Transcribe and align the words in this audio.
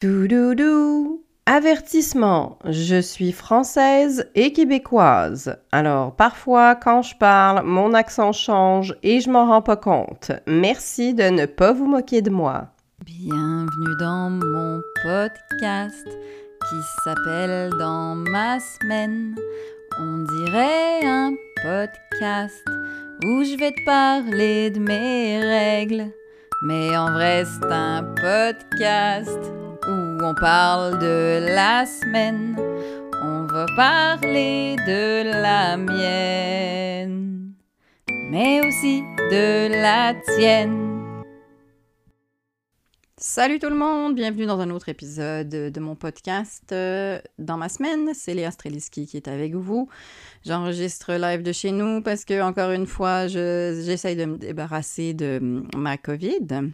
Doudoudou. 0.00 1.24
Avertissement, 1.44 2.58
je 2.64 2.98
suis 3.02 3.32
française 3.32 4.30
et 4.34 4.54
québécoise. 4.54 5.58
Alors 5.72 6.16
parfois 6.16 6.74
quand 6.74 7.02
je 7.02 7.14
parle, 7.16 7.66
mon 7.66 7.92
accent 7.92 8.32
change 8.32 8.96
et 9.02 9.20
je 9.20 9.28
m'en 9.28 9.46
rends 9.46 9.60
pas 9.60 9.76
compte. 9.76 10.32
Merci 10.46 11.12
de 11.12 11.24
ne 11.24 11.44
pas 11.44 11.74
vous 11.74 11.84
moquer 11.84 12.22
de 12.22 12.30
moi. 12.30 12.68
Bienvenue 13.04 13.96
dans 13.98 14.30
mon 14.30 14.80
podcast 15.02 16.06
qui 16.06 16.76
s'appelle 17.04 17.68
Dans 17.78 18.14
ma 18.14 18.58
semaine. 18.58 19.34
On 19.98 20.24
dirait 20.46 21.04
un 21.04 21.34
podcast 21.62 22.64
où 23.22 23.44
je 23.44 23.58
vais 23.58 23.72
te 23.72 23.84
parler 23.84 24.70
de 24.70 24.78
mes 24.78 25.40
règles. 25.40 26.06
Mais 26.62 26.96
en 26.96 27.12
vrai, 27.12 27.44
c'est 27.44 27.70
un 27.70 28.02
podcast 28.14 29.38
on 30.22 30.34
parle 30.34 30.98
de 30.98 31.54
la 31.54 31.86
semaine. 31.86 32.56
On 33.22 33.46
va 33.46 33.66
parler 33.74 34.76
de 34.86 35.22
la 35.24 35.76
mienne, 35.76 37.52
mais 38.30 38.60
aussi 38.66 39.02
de 39.30 39.68
la 39.80 40.14
tienne. 40.36 41.22
Salut 43.16 43.58
tout 43.58 43.68
le 43.68 43.76
monde, 43.76 44.14
bienvenue 44.14 44.46
dans 44.46 44.60
un 44.60 44.70
autre 44.70 44.88
épisode 44.88 45.48
de 45.48 45.80
mon 45.80 45.94
podcast 45.94 46.72
euh, 46.72 47.20
dans 47.38 47.56
ma 47.56 47.68
semaine. 47.68 48.12
C'est 48.14 48.34
Léa 48.34 48.50
Streliski 48.50 49.06
qui 49.06 49.16
est 49.16 49.28
avec 49.28 49.54
vous. 49.54 49.88
J'enregistre 50.44 51.14
live 51.14 51.42
de 51.42 51.52
chez 51.52 51.70
nous 51.70 52.02
parce 52.02 52.24
que, 52.24 52.42
encore 52.42 52.70
une 52.72 52.86
fois, 52.86 53.26
j'essaye 53.26 54.16
de 54.16 54.24
me 54.24 54.38
débarrasser 54.38 55.12
de 55.12 55.62
ma 55.76 55.98
COVID. 55.98 56.72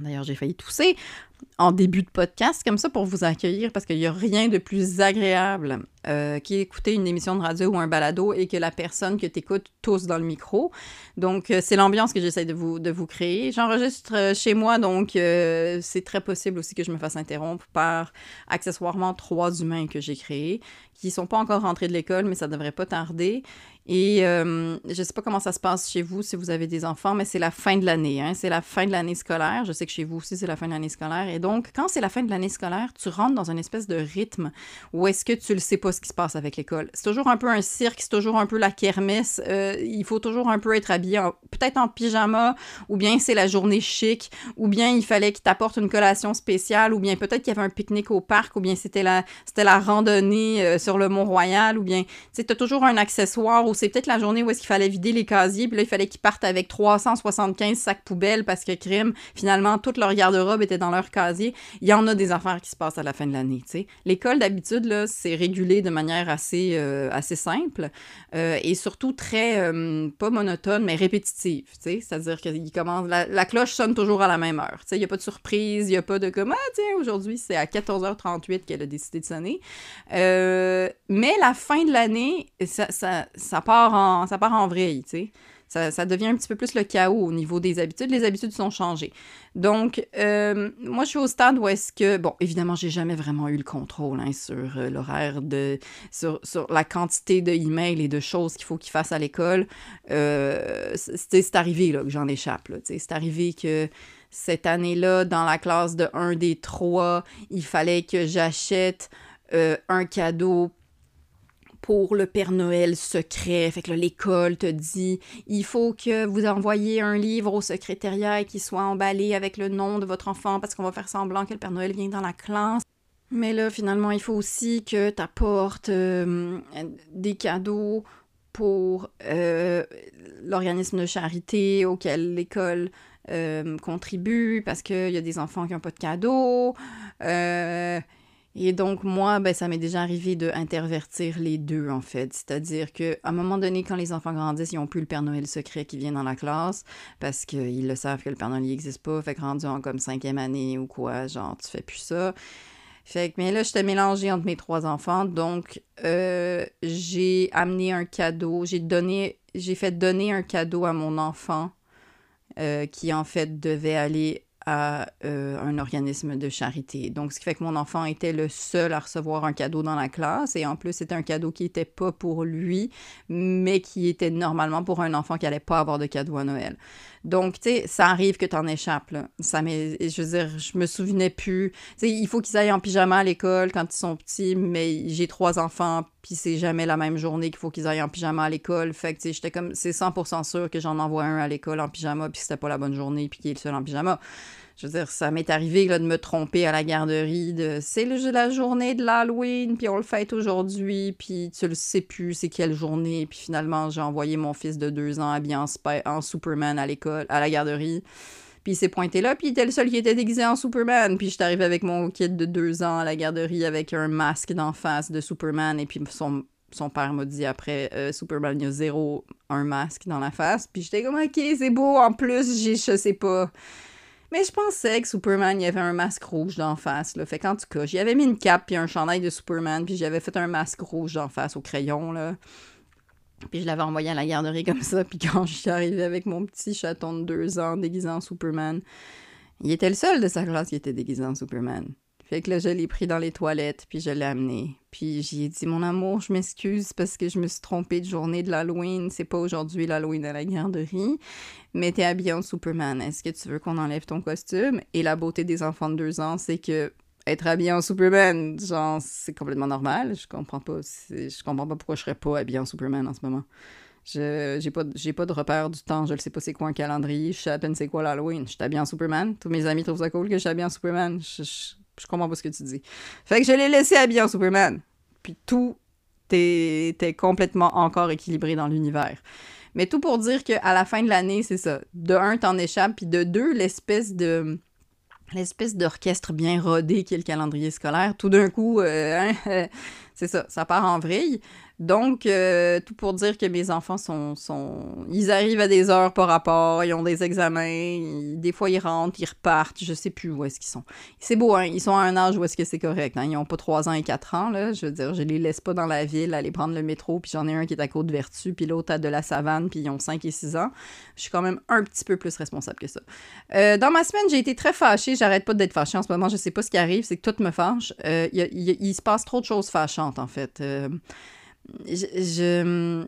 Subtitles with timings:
[0.00, 0.96] D'ailleurs, j'ai failli tousser
[1.58, 4.58] en début de podcast, comme ça, pour vous accueillir, parce qu'il n'y a rien de
[4.58, 9.16] plus agréable euh, qu'écouter une émission de radio ou un balado et que la personne
[9.18, 10.72] que tu écoutes tousse dans le micro.
[11.16, 13.52] Donc, euh, c'est l'ambiance que j'essaie de vous, de vous créer.
[13.52, 18.12] J'enregistre euh, chez moi, donc c'est très possible aussi que je me fasse interrompre par
[18.48, 20.60] accessoirement trois humains que j'ai créés,
[20.94, 23.42] qui sont pas encore rentrés de l'école, mais ça devrait pas tarder.
[23.86, 26.84] Et euh, je sais pas comment ça se passe chez vous si vous avez des
[26.84, 28.22] enfants, mais c'est la fin de l'année.
[28.22, 28.32] Hein?
[28.34, 29.64] C'est la fin de l'année scolaire.
[29.64, 31.28] Je sais que chez vous aussi, c'est la fin de l'année scolaire.
[31.28, 33.96] Et donc, quand c'est la fin de l'année scolaire, tu rentres dans une espèce de
[33.96, 34.52] rythme
[34.92, 36.90] où est-ce que tu le sais pas ce qui se passe avec l'école.
[36.94, 39.40] C'est toujours un peu un cirque, c'est toujours un peu la kermesse.
[39.46, 42.54] Euh, il faut toujours un peu être habillé, peut-être en pyjama,
[42.88, 46.94] ou bien c'est la journée chic, ou bien il fallait qu'il t'apporte une collation spéciale,
[46.94, 49.64] ou bien peut-être qu'il y avait un pique-nique au parc, ou bien c'était la, c'était
[49.64, 52.04] la randonnée euh, sur le Mont-Royal, ou bien,
[52.34, 53.42] tu t'as toujours un accessoire
[53.74, 56.06] c'est peut-être la journée où est-ce qu'il fallait vider les casiers, puis là, il fallait
[56.06, 60.90] qu'ils partent avec 375 sacs poubelles parce que crime, finalement, toute leur garde-robe était dans
[60.90, 61.54] leur casier.
[61.80, 63.72] Il y en a des affaires qui se passent à la fin de l'année, tu
[63.72, 63.86] sais.
[64.04, 67.90] L'école, d'habitude, là, c'est régulé de manière assez, euh, assez simple
[68.34, 71.66] euh, et surtout très, euh, pas monotone, mais répétitive.
[71.78, 74.80] C'est-à-dire que commence, la, cloche sonne toujours à la même heure.
[74.92, 77.38] Il n'y a pas de surprise, il n'y a pas de comme, ah, tiens, aujourd'hui,
[77.38, 79.60] c'est à 14h38 qu'elle a décidé de sonner.
[80.10, 85.32] mais la fin de l'année, ça, ça, ça part en, ça part en vrille, sais.
[85.72, 88.10] Ça, devient un petit peu plus le chaos au niveau des habitudes.
[88.10, 89.10] Les habitudes sont changées.
[89.54, 93.48] Donc, euh, moi, je suis au stade où est-ce que, bon, évidemment, j'ai jamais vraiment
[93.48, 95.78] eu le contrôle hein, sur euh, l'horaire de,
[96.10, 99.66] sur, sur, la quantité de et de choses qu'il faut qu'ils fassent à l'école.
[100.10, 102.70] Euh, c'est arrivé là, que j'en échappe.
[102.84, 103.88] C'est arrivé que
[104.28, 109.08] cette année-là, dans la classe de un des trois, il fallait que j'achète
[109.88, 110.70] un cadeau
[111.82, 113.70] pour le Père Noël secret.
[113.70, 118.44] Fait que l'école te dit il faut que vous envoyiez un livre au secrétariat et
[118.46, 121.52] qu'il soit emballé avec le nom de votre enfant parce qu'on va faire semblant que
[121.52, 122.82] le Père Noël vient dans la classe.
[123.30, 126.58] Mais là, finalement, il faut aussi que tu apportes euh,
[127.12, 128.04] des cadeaux
[128.52, 129.84] pour euh,
[130.42, 132.90] l'organisme de charité auquel l'école
[133.30, 136.74] euh, contribue parce qu'il y a des enfants qui n'ont pas de cadeaux.
[138.54, 142.32] Et donc, moi, ben, ça m'est déjà arrivé d'intervertir les deux, en fait.
[142.34, 145.46] C'est-à-dire qu'à un moment donné, quand les enfants grandissent, ils n'ont plus le Père Noël
[145.46, 146.84] secret qui vient dans la classe
[147.18, 149.22] parce qu'ils le savent que le Père Noël n'existe pas.
[149.22, 152.34] Fait que rendu en comme cinquième année ou quoi, genre, tu fais plus ça.
[153.04, 155.24] Fait que, mais là, j'étais mélangée entre mes trois enfants.
[155.24, 158.66] Donc, euh, j'ai amené un cadeau.
[158.66, 161.70] J'ai donné, j'ai fait donner un cadeau à mon enfant
[162.58, 167.10] euh, qui, en fait, devait aller à euh, un organisme de charité.
[167.10, 169.94] Donc, ce qui fait que mon enfant était le seul à recevoir un cadeau dans
[169.94, 170.56] la classe.
[170.56, 172.90] Et en plus, c'était un cadeau qui n'était pas pour lui,
[173.28, 176.76] mais qui était normalement pour un enfant qui n'allait pas avoir de cadeau à Noël.
[177.24, 179.12] Donc, tu sais, ça arrive que tu en échappes.
[179.12, 179.28] Là.
[179.38, 181.72] Ça je veux dire, je me souvenais plus.
[181.72, 185.08] Tu sais, il faut qu'ils aillent en pyjama à l'école quand ils sont petits, mais
[185.08, 188.44] j'ai trois enfants, puis c'est jamais la même journée qu'il faut qu'ils aillent en pyjama
[188.44, 188.92] à l'école.
[188.92, 191.80] Fait que, tu sais, j'étais comme, c'est 100% sûr que j'en envoie un à l'école
[191.80, 194.18] en pyjama, puis c'était pas la bonne journée, puis qu'il est le seul en pyjama.
[194.82, 198.50] Je veux dire, ça m'est arrivé de me tromper à la garderie de c'est la
[198.50, 202.74] journée de l'Halloween, puis on le fête aujourd'hui, puis tu le sais plus c'est quelle
[202.74, 205.66] journée, puis finalement j'ai envoyé mon fils de deux ans habillé en,
[206.04, 208.02] en Superman à l'école, à la garderie.
[208.64, 211.16] Puis il s'est pointé là, puis il était le seul qui était déguisé en Superman.
[211.16, 214.52] Puis j'étais arrivé avec mon kid de deux ans à la garderie avec un masque
[214.52, 215.78] d'en face de Superman.
[215.78, 216.42] Et puis son,
[216.92, 220.66] père m'a dit après, euh, Superman, il y a zéro un masque dans la face.
[220.72, 221.98] Puis j'étais comme, ok, c'est beau.
[221.98, 223.48] En plus, je sais pas.
[224.32, 227.16] Mais je pensais que Superman, il y avait un masque rouge d'en face.
[227.16, 227.26] Là.
[227.26, 229.98] Fait qu'en tout cas, j'y avais mis une cape puis un chandail de Superman, puis
[229.98, 232.36] j'avais fait un masque rouge d'en face au crayon, là.
[233.50, 236.24] Puis je l'avais envoyé à la garderie comme ça, puis quand je suis arrivée avec
[236.24, 238.80] mon petit chaton de deux ans déguisé en Superman,
[239.62, 241.92] il était le seul de sa classe qui était déguisé en Superman.
[242.32, 244.74] Fait que là, je l'ai pris dans les toilettes, puis je l'ai amené.
[244.90, 248.42] Puis j'ai dit, mon amour, je m'excuse parce que je me suis trompée de journée
[248.42, 249.10] de l'Halloween.
[249.10, 251.18] C'est pas aujourd'hui l'Halloween à la garderie.
[251.74, 253.02] Mais t'es habillée en Superman.
[253.02, 254.80] Est-ce que tu veux qu'on enlève ton costume?
[254.94, 256.94] Et la beauté des enfants de deux ans, c'est que
[257.26, 260.16] être habillé en Superman, genre, c'est complètement normal.
[260.16, 260.80] Je comprends pas.
[261.10, 263.44] Je comprends pas pourquoi je serais pas habillée en Superman en ce moment.
[264.06, 266.06] Je j'ai pas, pas de repère du temps.
[266.06, 267.34] Je ne sais pas c'est quoi un calendrier.
[267.34, 268.46] Je sais à peine c'est quoi l'Halloween.
[268.46, 269.36] Je suis habillée en Superman.
[269.36, 271.20] Tous mes amis trouvent ça cool que je suis habillée en Superman.
[271.20, 271.74] Je,
[272.06, 272.82] comprends pas ce que tu dis.
[273.24, 274.80] Fait que je l'ai laissé habillé en Superman.
[275.22, 275.76] Puis tout
[276.30, 279.18] était complètement encore équilibré dans l'univers.
[279.74, 281.80] Mais tout pour dire qu'à la fin de l'année, c'est ça.
[281.94, 284.58] De un, t'en échappes, puis de deux, l'espèce de
[285.34, 289.66] l'espèce d'orchestre bien rodé qui est le calendrier scolaire, tout d'un coup, euh, hein,
[290.14, 291.40] c'est ça, ça part en vrille.
[291.78, 294.34] Donc, euh, tout pour dire que mes enfants sont.
[295.10, 299.18] Ils arrivent à des heures par rapport, ils ont des examens, des fois ils rentrent,
[299.20, 300.84] ils repartent, je sais plus où est-ce qu'ils sont.
[301.18, 301.64] C'est beau, hein?
[301.64, 303.24] Ils sont à un âge où est-ce que c'est correct, hein?
[303.24, 304.72] Ils ont pas 3 ans et 4 ans, là.
[304.72, 307.30] Je veux dire, je les laisse pas dans la ville aller prendre le métro, puis
[307.32, 309.90] j'en ai un qui est à Côte-Vertu, puis l'autre à de la Savane, puis ils
[309.90, 310.70] ont 5 et 6 ans.
[311.16, 313.00] Je suis quand même un petit peu plus responsable que ça.
[313.54, 315.16] Euh, dans ma semaine, j'ai été très fâchée.
[315.16, 316.28] J'arrête pas d'être fâchée en ce moment.
[316.28, 317.92] Je sais pas ce qui arrive, c'est que tout me fâche.
[318.04, 320.62] Euh, il se passe trop de choses fâchantes, en fait
[321.86, 323.06] je,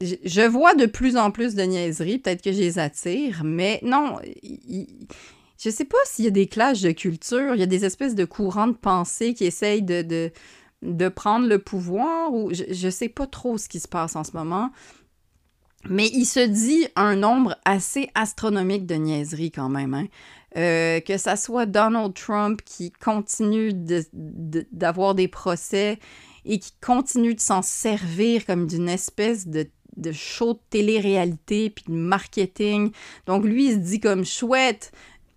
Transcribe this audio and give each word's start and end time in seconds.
je, 0.00 0.46
vois 0.46 0.74
de 0.74 0.86
plus 0.86 1.16
en 1.16 1.30
plus 1.30 1.54
de 1.54 1.62
niaiseries, 1.62 2.18
peut-être 2.18 2.42
que 2.42 2.52
je 2.52 2.58
les 2.58 2.78
attire, 2.78 3.42
mais 3.44 3.80
non, 3.82 4.18
je 5.58 5.70
sais 5.70 5.84
pas 5.84 5.98
s'il 6.04 6.24
y 6.24 6.28
a 6.28 6.32
des 6.32 6.46
classes 6.46 6.80
de 6.80 6.92
culture, 6.92 7.54
il 7.54 7.60
y 7.60 7.64
a 7.64 7.66
des 7.66 7.84
espèces 7.84 8.14
de 8.14 8.24
courants 8.24 8.68
de 8.68 8.76
pensée 8.76 9.34
qui 9.34 9.44
essayent 9.44 9.82
de, 9.82 10.02
de, 10.02 10.32
de 10.82 11.08
prendre 11.08 11.46
le 11.46 11.58
pouvoir, 11.58 12.32
ou 12.32 12.52
je, 12.52 12.64
je 12.70 12.88
sais 12.88 13.08
pas 13.08 13.26
trop 13.26 13.58
ce 13.58 13.68
qui 13.68 13.80
se 13.80 13.88
passe 13.88 14.16
en 14.16 14.24
ce 14.24 14.32
moment. 14.32 14.70
Mais 15.88 16.08
il 16.08 16.26
se 16.26 16.40
dit 16.40 16.86
un 16.94 17.16
nombre 17.16 17.56
assez 17.64 18.10
astronomique 18.14 18.86
de 18.86 18.96
niaiseries 18.96 19.50
quand 19.50 19.70
même. 19.70 19.94
Hein. 19.94 20.06
Euh, 20.56 20.98
que 21.00 21.16
ça 21.16 21.36
soit 21.36 21.64
Donald 21.64 22.12
Trump 22.12 22.60
qui 22.64 22.90
continue 22.90 23.72
d'avoir 23.72 25.14
des 25.14 25.28
procès 25.28 26.00
et 26.44 26.58
qui 26.58 26.72
continue 26.80 27.34
de 27.34 27.40
s'en 27.40 27.62
servir 27.62 28.46
comme 28.46 28.66
d'une 28.66 28.88
espèce 28.88 29.46
de, 29.46 29.68
de 29.96 30.12
show 30.12 30.54
de 30.54 30.60
télé-réalité 30.70 31.70
puis 31.70 31.84
de 31.88 31.92
marketing. 31.92 32.92
Donc 33.26 33.44
lui, 33.44 33.66
il 33.66 33.72
se 33.72 33.78
dit 33.78 34.00
comme 34.00 34.24
chouette, 34.24 34.92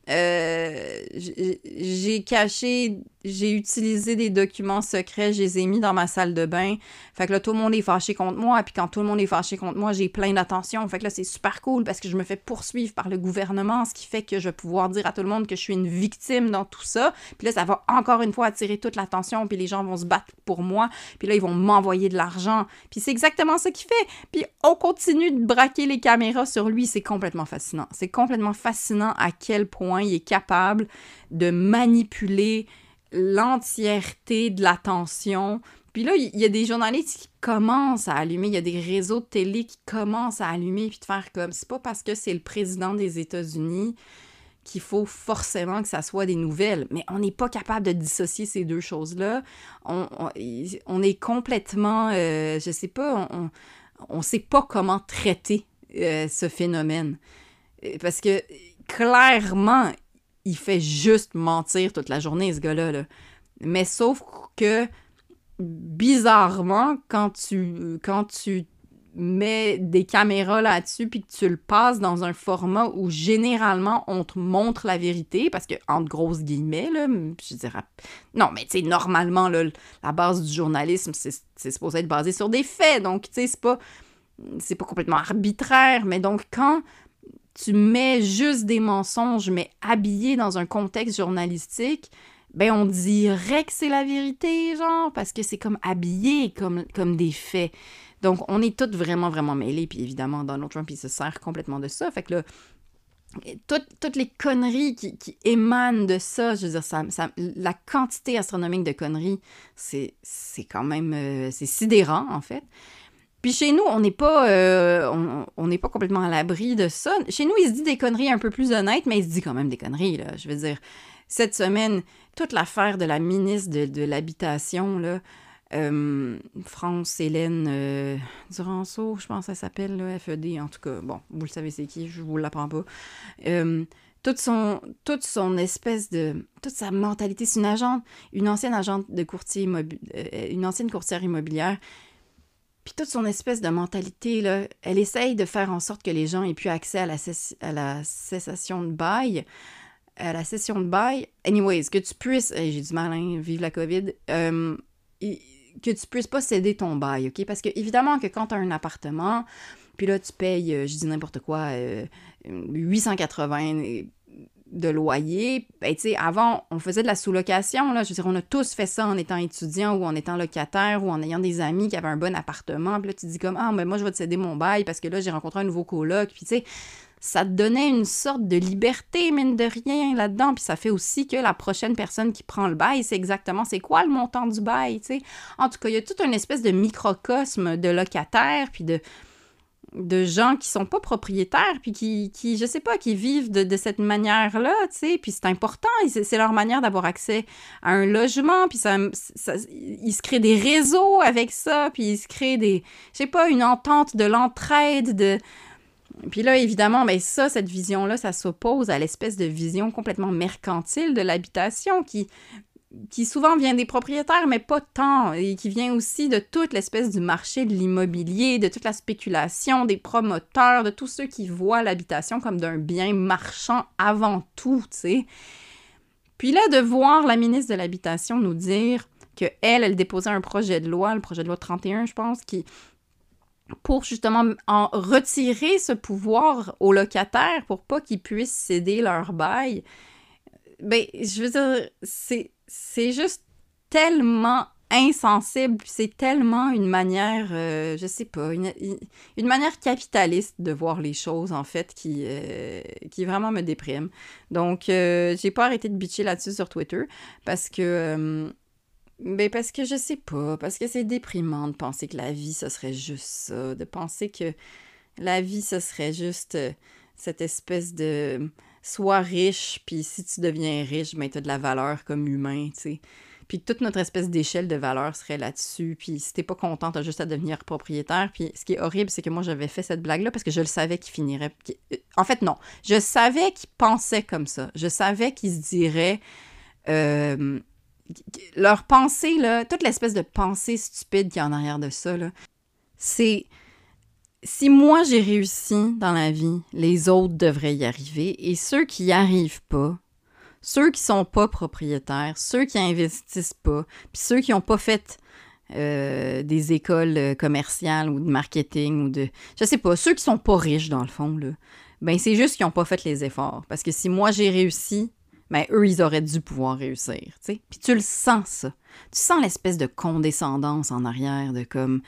euh, 0.10 1.00
j'ai 1.16 2.24
caché, 2.24 3.00
j'ai 3.24 3.52
utilisé 3.52 4.18
des 4.18 4.30
documents 4.30 4.82
secrets, 4.82 5.32
je 5.32 5.42
les 5.42 5.60
ai 5.60 5.66
mis 5.66 5.80
dans 5.80 5.94
ma 5.94 6.08
salle 6.08 6.34
de 6.34 6.46
bain. 6.46 6.76
Fait 7.14 7.26
que 7.26 7.32
là, 7.32 7.40
tout 7.40 7.54
le 7.54 7.60
monde 7.60 7.74
est 7.74 7.82
fâché 7.82 8.14
contre 8.14 8.38
moi. 8.38 8.62
Puis 8.64 8.74
quand 8.74 8.90
tout 8.90 9.00
le 9.00 9.06
monde 9.06 9.22
est 9.22 9.28
fâché 9.28 9.56
contre 9.56 9.78
moi, 9.78 9.94
j'ai 9.94 10.10
plein 10.10 10.34
d'attention. 10.34 10.86
Fait 10.90 11.00
que 11.00 11.06
là, 11.06 11.10
c'est 11.10 11.24
super 11.24 11.62
cool 11.62 11.86
parce 11.86 12.02
que 12.02 12.10
je 12.10 12.18
me 12.18 12.24
fais 12.24 12.36
poursuivre 12.36 12.94
par 12.94 13.08
le 13.08 13.18
gouvernement, 13.18 13.86
ce 13.86 13.94
qui 13.94 14.06
fait 14.06 14.24
que 14.24 14.40
je 14.40 14.50
vais 14.50 14.54
pouvoir 14.54 14.90
dire 14.90 15.06
à 15.08 15.14
tout 15.14 15.24
le 15.24 15.30
monde 15.30 15.48
que 15.48 15.56
je 15.56 15.62
suis 15.62 15.74
une 15.74 15.88
victime 15.88 16.50
dans 16.50 16.66
tout 16.66 16.84
ça. 16.84 17.14
Puis 17.38 17.46
là, 17.46 17.54
ça 17.54 17.64
va 17.64 17.86
encore 17.88 18.22
une 18.22 18.34
fois 18.34 18.48
attirer 18.48 18.78
toute 18.78 18.98
l'attention. 18.98 19.48
Puis 19.48 19.58
les 19.58 19.68
gens 19.68 19.86
vont 19.86 19.98
se 19.98 20.06
battre 20.06 20.34
pour 20.44 20.62
moi. 20.62 20.90
Puis 21.18 21.30
là, 21.30 21.36
ils 21.36 21.42
vont 21.42 21.54
m'envoyer 21.54 22.10
de 22.10 22.18
l'argent. 22.18 22.66
Puis 22.90 23.00
c'est 23.00 23.12
exactement 23.12 23.58
ce 23.58 23.70
qu'il 23.70 23.88
fait. 23.88 24.08
Puis 24.34 24.44
on 24.64 24.76
continue 24.76 25.32
de 25.32 25.46
braquer 25.46 25.86
les 25.86 26.02
caméras 26.02 26.46
sur 26.46 26.68
lui. 26.68 26.88
C'est 26.88 27.02
complètement 27.02 27.46
fascinant. 27.46 27.88
C'est 27.92 28.10
complètement 28.10 28.54
fascinant 28.54 29.14
à 29.18 29.32
quel 29.32 29.66
point 29.66 29.93
il 29.98 30.14
est 30.14 30.20
capable 30.20 30.88
de 31.32 31.50
manipuler 31.52 32.68
l'entièreté 33.12 34.50
de 34.50 34.62
l'attention. 34.62 35.62
Puis 35.94 36.04
là, 36.04 36.16
il 36.16 36.38
y 36.40 36.46
a 36.46 36.50
des 36.50 36.66
journalistes 36.66 37.20
qui 37.20 37.30
commencent 37.40 38.08
à 38.08 38.16
allumer, 38.16 38.48
il 38.48 38.54
y 38.54 38.58
a 38.58 38.62
des 38.62 38.80
réseaux 38.80 39.20
de 39.20 39.26
télé 39.26 39.66
qui 39.66 39.78
commencent 39.86 40.42
à 40.42 40.48
allumer 40.48 40.90
puis 40.90 41.00
de 41.00 41.06
faire 41.06 41.32
comme 41.32 41.52
c'est 41.52 41.68
pas 41.68 41.80
parce 41.80 42.02
que 42.02 42.16
c'est 42.16 42.34
le 42.34 42.40
président 42.40 42.94
des 42.96 43.20
États-Unis 43.20 43.96
qu'il 44.64 44.82
faut 44.82 45.06
forcément 45.06 45.82
que 45.82 45.88
ça 45.88 46.02
soit 46.02 46.26
des 46.26 46.36
nouvelles. 46.36 46.88
Mais 46.90 47.04
on 47.10 47.20
n'est 47.20 47.32
pas 47.32 47.50
capable 47.50 47.86
de 47.86 47.92
dissocier 47.92 48.46
ces 48.46 48.64
deux 48.66 48.80
choses-là. 48.80 49.44
On, 49.86 50.30
est 50.36 51.20
complètement, 51.20 52.10
euh, 52.14 52.60
je 52.60 52.72
sais 52.72 52.88
pas, 52.88 53.28
on 54.10 54.18
ne 54.18 54.24
sait 54.24 54.40
pas 54.40 54.66
comment 54.68 55.00
traiter 55.00 55.66
euh, 55.96 56.28
ce 56.28 56.48
phénomène. 56.48 57.18
Parce 58.00 58.22
que 58.22 58.42
clairement, 58.88 59.92
il 60.46 60.58
fait 60.58 60.80
juste 60.80 61.36
mentir 61.36 61.94
toute 61.94 62.10
la 62.10 62.20
journée, 62.20 62.54
ce 62.54 62.60
gars-là. 62.60 63.04
Mais 63.62 63.86
sauf 63.86 64.24
que, 64.56 64.88
bizarrement, 65.60 66.98
quand 67.08 67.32
tu, 67.32 68.00
quand 68.04 68.26
tu 68.26 68.66
mets 69.16 69.78
des 69.78 70.06
caméras 70.06 70.62
là-dessus 70.62 71.08
puis 71.08 71.22
que 71.22 71.32
tu 71.32 71.48
le 71.48 71.58
passes 71.58 72.00
dans 72.00 72.24
un 72.24 72.34
format 72.34 72.88
où 72.88 73.10
généralement 73.10 74.04
on 74.08 74.24
te 74.24 74.40
montre 74.40 74.88
la 74.88 74.98
vérité 74.98 75.50
parce 75.50 75.68
que 75.68 75.76
entre 75.88 76.10
grosses 76.10 76.42
guillemets 76.42 76.90
là 76.92 77.08
je 77.08 77.56
dirais 77.56 77.84
non 78.34 78.50
mais 78.54 78.62
tu 78.62 78.80
sais 78.80 78.82
normalement 78.82 79.50
là, 79.50 79.66
la 80.02 80.12
base 80.12 80.44
du 80.44 80.52
journalisme 80.52 81.12
c'est 81.14 81.72
supposé 81.72 82.00
être 82.00 82.08
basé 82.08 82.32
sur 82.32 82.50
des 82.50 82.64
faits 82.64 83.04
donc 83.04 83.24
tu 83.24 83.34
sais 83.34 83.48
c'est 83.48 83.62
pas 83.62 83.78
c'est 84.60 84.76
pas 84.76 84.86
complètement 84.86 85.18
arbitraire 85.18 86.06
mais 86.06 86.20
donc 86.20 86.48
quand 86.52 86.82
tu 87.54 87.74
mets 87.74 88.22
juste 88.22 88.66
des 88.66 88.80
mensonges, 88.80 89.50
mais 89.50 89.70
habillés 89.82 90.36
dans 90.36 90.58
un 90.58 90.66
contexte 90.66 91.18
journalistique, 91.18 92.12
ben 92.54 92.72
on 92.72 92.86
dirait 92.86 93.64
que 93.64 93.74
c'est 93.74 93.90
la 93.90 94.04
vérité, 94.04 94.76
genre, 94.76 95.12
parce 95.14 95.32
que 95.32 95.44
c'est 95.44 95.58
comme 95.58 95.78
habillé 95.82 96.52
comme, 96.52 96.86
comme 96.94 97.16
des 97.16 97.32
faits. 97.32 97.72
Donc, 98.22 98.40
on 98.50 98.62
est 98.62 98.78
tous 98.78 98.96
vraiment, 98.96 99.30
vraiment 99.30 99.54
mêlés. 99.54 99.86
Puis 99.86 100.02
évidemment, 100.02 100.44
Donald 100.44 100.72
Trump, 100.72 100.90
il 100.90 100.98
se 100.98 101.10
sert 101.10 101.40
complètement 101.42 101.80
de 101.80 101.90
ça. 101.90 102.10
Fait 102.10 102.24
que 102.24 102.36
là, 102.36 102.44
toutes, 103.68 104.16
les 104.16 104.28
conneries 104.28 104.96
qui, 104.96 105.38
émanent 105.44 106.06
de 106.06 106.18
ça, 106.20 106.56
je 106.56 106.68
veux 106.68 106.72
dire, 106.74 106.84
ça, 106.84 107.04
la 107.38 107.74
quantité 107.74 108.38
astronomique 108.38 108.84
de 108.84 108.94
conneries, 108.94 109.40
c'est 109.76 110.14
quand 110.70 110.84
même... 110.84 111.14
Euh, 111.14 111.50
c'est 111.52 111.66
sidérant, 111.66 112.28
en 112.30 112.42
fait. 112.42 112.64
Puis 113.44 113.52
chez 113.52 113.74
nous, 113.74 113.84
on 113.86 114.00
n'est 114.00 114.10
pas, 114.10 114.50
euh, 114.50 115.46
on 115.58 115.68
n'est 115.68 115.78
pas 115.78 115.90
complètement 115.90 116.22
à 116.22 116.30
l'abri 116.30 116.78
de 116.78 116.88
ça. 116.88 117.14
Chez 117.28 117.44
nous, 117.44 117.52
il 117.62 117.68
se 117.68 117.74
dit 117.74 117.84
des 117.84 117.98
conneries 117.98 118.32
un 118.32 118.38
peu 118.38 118.50
plus 118.50 118.72
honnêtes, 118.72 119.06
mais 119.06 119.20
il 119.20 119.26
se 119.26 119.30
dit 119.30 119.42
quand 119.42 119.54
même 119.54 119.68
des 119.68 119.76
conneries, 119.76 120.16
là. 120.16 120.38
Je 120.38 120.48
veux 120.48 120.56
dire, 120.56 120.78
cette 121.28 121.54
semaine, 121.54 122.04
toute 122.38 122.54
l'affaire 122.54 122.98
de 122.98 123.04
la 123.04 123.20
ministre 123.20 123.70
de, 123.70 124.04
l'Habitation, 124.06 124.98
là, 124.98 125.20
euh, 125.74 126.40
France 126.64 127.20
Hélène 127.20 127.66
euh, 127.68 128.16
Duranceau, 128.50 129.18
je 129.20 129.28
pense 129.28 129.48
que 129.48 129.54
ça 129.54 129.56
s'appelle, 129.56 129.98
le 129.98 130.18
FED, 130.18 130.62
en 130.62 130.70
tout 130.70 130.80
cas. 130.80 131.02
Bon, 131.02 131.20
vous 131.30 131.42
le 131.44 131.52
savez 131.52 131.70
c'est 131.70 131.86
qui, 131.86 132.08
je 132.08 132.22
vous 132.22 132.38
l'apprends 132.38 132.70
pas. 132.70 132.86
toute 134.24 134.38
son, 134.38 134.80
toute 135.04 135.26
son 135.26 135.58
espèce 135.58 136.10
de, 136.10 136.48
toute 136.62 136.76
sa 136.76 136.92
mentalité, 136.92 137.46
c'est 137.46 137.60
une 137.60 137.66
agente, 137.66 138.04
une 138.32 138.48
ancienne 138.48 138.74
agente 138.74 139.04
de 139.10 139.24
courtier 139.24 139.68
une 140.50 140.66
ancienne 140.66 140.90
courtière 140.90 141.22
immobilière 141.22 141.78
puis 142.84 142.94
toute 142.96 143.08
son 143.08 143.26
espèce 143.26 143.62
de 143.62 143.70
mentalité, 143.70 144.42
là, 144.42 144.68
elle 144.82 144.98
essaye 144.98 145.36
de 145.36 145.46
faire 145.46 145.72
en 145.72 145.80
sorte 145.80 146.04
que 146.04 146.12
les 146.12 146.28
gens 146.28 146.44
aient 146.44 146.54
plus 146.54 146.70
accès 146.70 147.00
à 147.00 147.06
la, 147.06 148.04
cessation 148.04 148.84
de 148.84 148.92
bail, 148.92 149.46
à 150.18 150.34
la 150.34 150.44
session 150.44 150.80
de 150.80 150.86
bail. 150.86 151.28
Anyways, 151.46 151.86
que 151.86 151.98
tu 151.98 152.14
puisses, 152.14 152.54
j'ai 152.56 152.82
du 152.82 152.94
mal, 152.94 153.14
hein, 153.14 153.40
vive 153.40 153.62
la 153.62 153.72
COVID, 153.72 154.14
euh, 154.30 154.78
que 155.22 155.92
tu 155.92 156.08
puisses 156.10 156.28
pas 156.28 156.42
céder 156.42 156.76
ton 156.76 156.96
bail, 156.98 157.28
OK? 157.28 157.46
Parce 157.46 157.62
que 157.62 157.70
évidemment 157.76 158.20
que 158.20 158.28
quand 158.28 158.48
tu 158.48 158.56
as 158.56 158.58
un 158.58 158.72
appartement, 158.72 159.46
puis 159.98 160.08
là, 160.08 160.20
tu 160.20 160.34
payes, 160.34 160.74
euh, 160.74 160.88
je 160.88 160.98
dis 160.98 161.06
n'importe 161.06 161.40
quoi, 161.40 161.70
880 162.46 163.76
euh, 163.76 164.04
de 164.74 164.90
loyer, 164.90 165.68
ben, 165.82 165.96
avant, 166.18 166.66
on 166.72 166.80
faisait 166.80 167.04
de 167.04 167.08
la 167.08 167.16
sous-location, 167.16 167.94
là. 167.94 168.04
Je 168.04 168.10
veux 168.10 168.16
dire, 168.16 168.26
on 168.28 168.36
a 168.36 168.42
tous 168.42 168.74
fait 168.74 168.86
ça 168.86 169.08
en 169.08 169.18
étant 169.18 169.38
étudiant 169.38 169.96
ou 169.96 170.04
en 170.04 170.16
étant 170.16 170.36
locataire 170.36 171.04
ou 171.04 171.12
en 171.12 171.22
ayant 171.22 171.40
des 171.40 171.62
amis 171.62 171.88
qui 171.88 171.96
avaient 171.96 172.08
un 172.08 172.18
bon 172.18 172.36
appartement. 172.36 173.00
Puis 173.00 173.10
là, 173.10 173.14
tu 173.14 173.28
dis 173.28 173.40
comme, 173.40 173.58
ah, 173.58 173.72
mais 173.72 173.86
moi, 173.86 173.98
je 173.98 174.04
vais 174.04 174.12
te 174.12 174.18
céder 174.18 174.38
mon 174.38 174.56
bail 174.56 174.84
parce 174.84 175.00
que 175.00 175.08
là, 175.08 175.22
j'ai 175.22 175.32
rencontré 175.32 175.62
un 175.62 175.64
nouveau 175.64 175.84
coloc. 175.84 176.30
Puis, 176.30 176.46
tu 176.46 176.58
sais, 176.58 176.64
ça 177.20 177.46
te 177.46 177.52
donnait 177.52 177.88
une 177.88 178.04
sorte 178.04 178.46
de 178.48 178.58
liberté, 178.58 179.32
mine 179.32 179.56
de 179.56 179.64
rien, 179.64 180.14
là-dedans. 180.14 180.54
Puis 180.54 180.64
ça 180.66 180.76
fait 180.76 180.90
aussi 180.90 181.26
que 181.26 181.38
la 181.38 181.54
prochaine 181.54 181.96
personne 181.96 182.34
qui 182.34 182.44
prend 182.44 182.68
le 182.68 182.76
bail, 182.76 183.04
c'est 183.04 183.16
exactement 183.16 183.64
c'est 183.64 183.80
quoi 183.80 184.04
le 184.04 184.10
montant 184.10 184.46
du 184.46 184.60
bail, 184.60 185.00
tu 185.00 185.06
sais. 185.06 185.22
En 185.58 185.70
tout 185.70 185.80
cas, 185.80 185.88
il 185.88 185.94
y 185.94 185.98
a 185.98 186.02
toute 186.02 186.20
une 186.20 186.34
espèce 186.34 186.62
de 186.62 186.72
microcosme 186.72 187.78
de 187.78 187.88
locataires, 187.88 188.68
puis 188.74 188.84
de 188.84 189.00
de 189.96 190.26
gens 190.26 190.56
qui 190.56 190.68
sont 190.68 190.86
pas 190.86 191.00
propriétaires, 191.00 191.80
puis 191.82 191.92
qui, 191.92 192.32
qui 192.32 192.58
je 192.58 192.66
sais 192.66 192.80
pas, 192.80 192.98
qui 192.98 193.16
vivent 193.16 193.52
de, 193.52 193.78
cette 193.78 194.00
manière-là, 194.00 194.74
tu 194.92 194.98
sais, 194.98 195.20
puis 195.22 195.32
c'est 195.32 195.46
important, 195.46 195.90
c'est 196.08 196.38
leur 196.38 196.54
manière 196.54 196.82
d'avoir 196.82 197.06
accès 197.06 197.46
à 197.82 197.92
un 197.92 198.06
logement, 198.06 198.68
puis 198.70 198.78
ça, 198.78 198.98
ils 199.70 200.14
se 200.14 200.22
créent 200.22 200.40
des 200.40 200.56
réseaux 200.56 201.22
avec 201.22 201.52
ça, 201.52 201.90
puis 201.94 202.14
ils 202.14 202.18
se 202.18 202.28
créent 202.28 202.58
des, 202.58 202.84
je 203.14 203.20
sais 203.20 203.28
pas, 203.28 203.50
une 203.50 203.64
entente 203.64 204.16
de 204.16 204.26
l'entraide, 204.26 205.16
de... 205.16 205.38
Puis 206.30 206.44
là, 206.44 206.58
évidemment, 206.58 207.06
mais 207.06 207.20
ça, 207.20 207.50
cette 207.50 207.68
vision-là, 207.68 208.18
ça 208.18 208.34
s'oppose 208.34 208.92
à 208.92 209.00
l'espèce 209.00 209.36
de 209.36 209.46
vision 209.46 209.90
complètement 209.90 210.32
mercantile 210.32 211.16
de 211.16 211.22
l'habitation 211.22 212.04
qui 212.04 212.28
qui 213.10 213.26
souvent 213.26 213.58
vient 213.58 213.74
des 213.74 213.86
propriétaires, 213.86 214.48
mais 214.48 214.60
pas 214.60 214.82
tant, 214.82 215.34
et 215.34 215.56
qui 215.56 215.70
vient 215.70 215.94
aussi 215.94 216.30
de 216.30 216.40
toute 216.40 216.74
l'espèce 216.74 217.10
du 217.10 217.20
marché 217.20 217.66
de 217.66 217.74
l'immobilier, 217.74 218.60
de 218.60 218.68
toute 218.68 218.84
la 218.84 218.94
spéculation, 218.94 219.86
des 219.86 219.98
promoteurs, 219.98 220.84
de 220.84 220.90
tous 220.90 221.08
ceux 221.08 221.26
qui 221.26 221.48
voient 221.48 221.84
l'habitation 221.84 222.40
comme 222.40 222.60
d'un 222.60 222.78
bien 222.78 223.14
marchand 223.14 223.86
avant 223.98 224.44
tout, 224.56 224.84
tu 224.92 224.98
sais. 224.98 225.26
Puis 226.38 226.52
là, 226.52 226.62
de 226.72 226.78
voir 226.78 227.26
la 227.26 227.38
ministre 227.38 227.72
de 227.72 227.78
l'Habitation 227.78 228.38
nous 228.38 228.54
dire 228.54 229.08
que 229.36 229.46
elle, 229.62 229.84
elle 229.84 229.96
déposait 229.96 230.30
un 230.30 230.42
projet 230.42 230.80
de 230.80 230.90
loi, 230.90 231.16
le 231.16 231.22
projet 231.22 231.44
de 231.44 231.48
loi 231.48 231.58
31, 231.58 232.06
je 232.06 232.14
pense, 232.14 232.42
qui 232.42 232.66
pour 233.82 234.04
justement 234.04 234.44
en 234.68 234.88
retirer 234.92 235.80
ce 235.80 235.94
pouvoir 235.94 236.76
aux 236.80 236.92
locataires 236.92 237.66
pour 237.66 237.82
pas 237.82 238.02
qu'ils 238.02 238.20
puissent 238.20 238.52
céder 238.52 239.02
leur 239.02 239.34
bail. 239.34 239.84
Ben, 240.80 241.06
je 241.14 241.44
veux 241.44 241.50
dire, 241.50 241.90
c'est 242.02 242.52
c'est 242.68 243.12
juste 243.12 243.44
tellement 243.90 244.68
insensible, 244.94 245.78
c'est 245.86 246.16
tellement 246.16 246.70
une 246.70 246.86
manière, 246.86 247.48
euh, 247.52 247.98
je 247.98 248.06
sais 248.06 248.26
pas, 248.26 248.54
une, 248.54 248.72
manière 249.38 249.80
capitaliste 249.80 250.56
de 250.60 250.72
voir 250.72 251.02
les 251.02 251.14
choses, 251.14 251.52
en 251.52 251.64
fait, 251.64 251.94
qui, 251.96 252.24
euh, 252.28 252.82
qui 253.10 253.26
vraiment 253.26 253.52
me 253.52 253.62
déprime. 253.62 254.10
Donc, 254.52 254.90
euh, 254.90 255.36
j'ai 255.38 255.52
pas 255.52 255.66
arrêté 255.66 255.90
de 255.90 255.96
bitcher 255.96 256.24
là-dessus 256.24 256.54
sur 256.54 256.70
Twitter, 256.70 257.04
parce 257.44 257.70
que... 257.70 258.52
mais 259.20 259.48
ben, 259.48 259.50
parce 259.50 259.72
que 259.72 259.84
je 259.84 259.96
sais 259.96 260.18
pas, 260.18 260.58
parce 260.58 260.78
que 260.78 260.88
c'est 260.88 261.04
déprimant 261.04 261.68
de 261.68 261.76
penser 261.76 262.08
que 262.08 262.18
la 262.18 262.32
vie, 262.32 262.54
ce 262.54 262.70
serait 262.70 262.94
juste 262.94 263.26
ça, 263.26 263.74
de 263.76 263.86
penser 263.86 264.30
que 264.30 264.54
la 265.18 265.42
vie, 265.42 265.62
ce 265.64 265.80
serait 265.80 266.14
juste 266.14 266.58
cette 267.16 267.42
espèce 267.42 267.94
de 267.96 268.50
sois 268.84 269.22
riche, 269.22 269.82
puis 269.86 270.04
si 270.04 270.24
tu 270.24 270.42
deviens 270.42 270.84
riche, 270.84 271.16
ben, 271.16 271.30
tu 271.30 271.40
as 271.40 271.42
de 271.42 271.48
la 271.48 271.58
valeur 271.58 272.04
comme 272.04 272.28
humain, 272.28 272.70
tu 272.76 272.82
sais. 272.82 273.02
Puis 273.48 273.60
toute 273.60 273.82
notre 273.82 274.00
espèce 274.00 274.30
d'échelle 274.30 274.68
de 274.68 274.76
valeur 274.76 275.16
serait 275.16 275.38
là-dessus. 275.38 275.96
Puis 276.00 276.20
si 276.20 276.34
t'es 276.34 276.44
pas 276.44 276.56
content, 276.56 276.92
t'as 276.92 277.02
juste 277.02 277.22
à 277.22 277.26
devenir 277.26 277.64
propriétaire. 277.64 278.32
Puis 278.34 278.52
ce 278.56 278.66
qui 278.66 278.74
est 278.74 278.80
horrible, 278.80 279.10
c'est 279.10 279.22
que 279.22 279.30
moi, 279.30 279.44
j'avais 279.44 279.68
fait 279.68 279.84
cette 279.84 280.02
blague-là 280.02 280.32
parce 280.32 280.44
que 280.44 280.52
je 280.52 280.62
le 280.62 280.66
savais 280.66 280.98
qu'il 280.98 281.14
finirait. 281.14 281.54
Euh, 281.92 281.98
en 282.16 282.24
fait, 282.24 282.42
non. 282.42 282.56
Je 282.84 283.00
savais 283.00 283.52
qu'il 283.52 283.70
pensait 283.78 284.24
comme 284.24 284.48
ça. 284.48 284.72
Je 284.76 284.88
savais 284.88 285.34
qu'il 285.34 285.52
se 285.52 285.60
dirait. 285.70 286.20
Euh, 286.90 287.60
leur 288.56 288.84
pensée, 288.84 289.38
là, 289.38 289.66
toute 289.66 289.84
l'espèce 289.84 290.14
de 290.14 290.22
pensée 290.22 290.78
stupide 290.78 291.32
qui 291.32 291.40
est 291.40 291.44
en 291.44 291.54
arrière 291.54 291.80
de 291.80 291.90
ça, 291.90 292.18
là, 292.18 292.32
c'est 292.98 293.46
si 294.44 294.70
moi 294.70 295.04
j'ai 295.04 295.22
réussi 295.22 295.94
dans 295.98 296.12
la 296.12 296.32
vie, 296.32 296.62
les 296.74 297.10
autres 297.10 297.34
devraient 297.34 297.76
y 297.76 297.86
arriver. 297.86 298.50
Et 298.50 298.56
ceux 298.56 298.86
qui 298.86 299.04
n'y 299.04 299.12
arrivent 299.12 299.64
pas, 299.70 299.98
ceux 300.62 300.92
qui 300.92 301.02
sont 301.02 301.26
pas 301.26 301.48
propriétaires, 301.48 302.38
ceux 302.38 302.66
qui 302.66 302.80
investissent 302.80 303.54
pas, 303.54 303.86
puis 304.12 304.22
ceux 304.22 304.42
qui 304.42 304.52
n'ont 304.52 304.62
pas 304.62 304.78
fait 304.78 305.18
euh, 305.76 306.44
des 306.44 306.74
écoles 306.74 307.18
euh, 307.18 307.36
commerciales 307.36 308.10
ou 308.10 308.20
de 308.20 308.30
marketing 308.30 309.06
ou 309.06 309.10
de. 309.10 309.30
Je 309.60 309.66
sais 309.66 309.78
pas, 309.78 309.96
ceux 309.96 310.14
qui 310.14 310.24
sont 310.24 310.38
pas 310.38 310.58
riches 310.58 310.90
dans 310.90 311.02
le 311.02 311.08
fond, 311.08 311.38
là, 311.38 311.52
ben 312.02 312.20
c'est 312.20 312.36
juste 312.36 312.58
qu'ils 312.58 312.66
n'ont 312.66 312.72
pas 312.72 312.86
fait 312.86 313.04
les 313.04 313.24
efforts. 313.24 313.64
Parce 313.70 313.82
que 313.82 313.92
si 313.92 314.10
moi 314.10 314.32
j'ai 314.32 314.50
réussi, 314.50 315.12
ben 315.50 315.66
eux, 315.72 315.88
ils 315.88 316.02
auraient 316.02 316.22
dû 316.22 316.42
pouvoir 316.42 316.78
réussir. 316.78 317.22
sais. 317.42 317.62
Puis 317.70 317.80
tu 317.80 317.94
le 317.94 318.02
sens, 318.02 318.48
ça. 318.48 318.74
Tu 319.12 319.20
sens 319.20 319.42
l'espèce 319.42 319.78
de 319.78 319.86
condescendance 319.88 320.92
en 320.92 321.06
arrière, 321.06 321.54
de 321.54 321.64
comme 321.64 322.02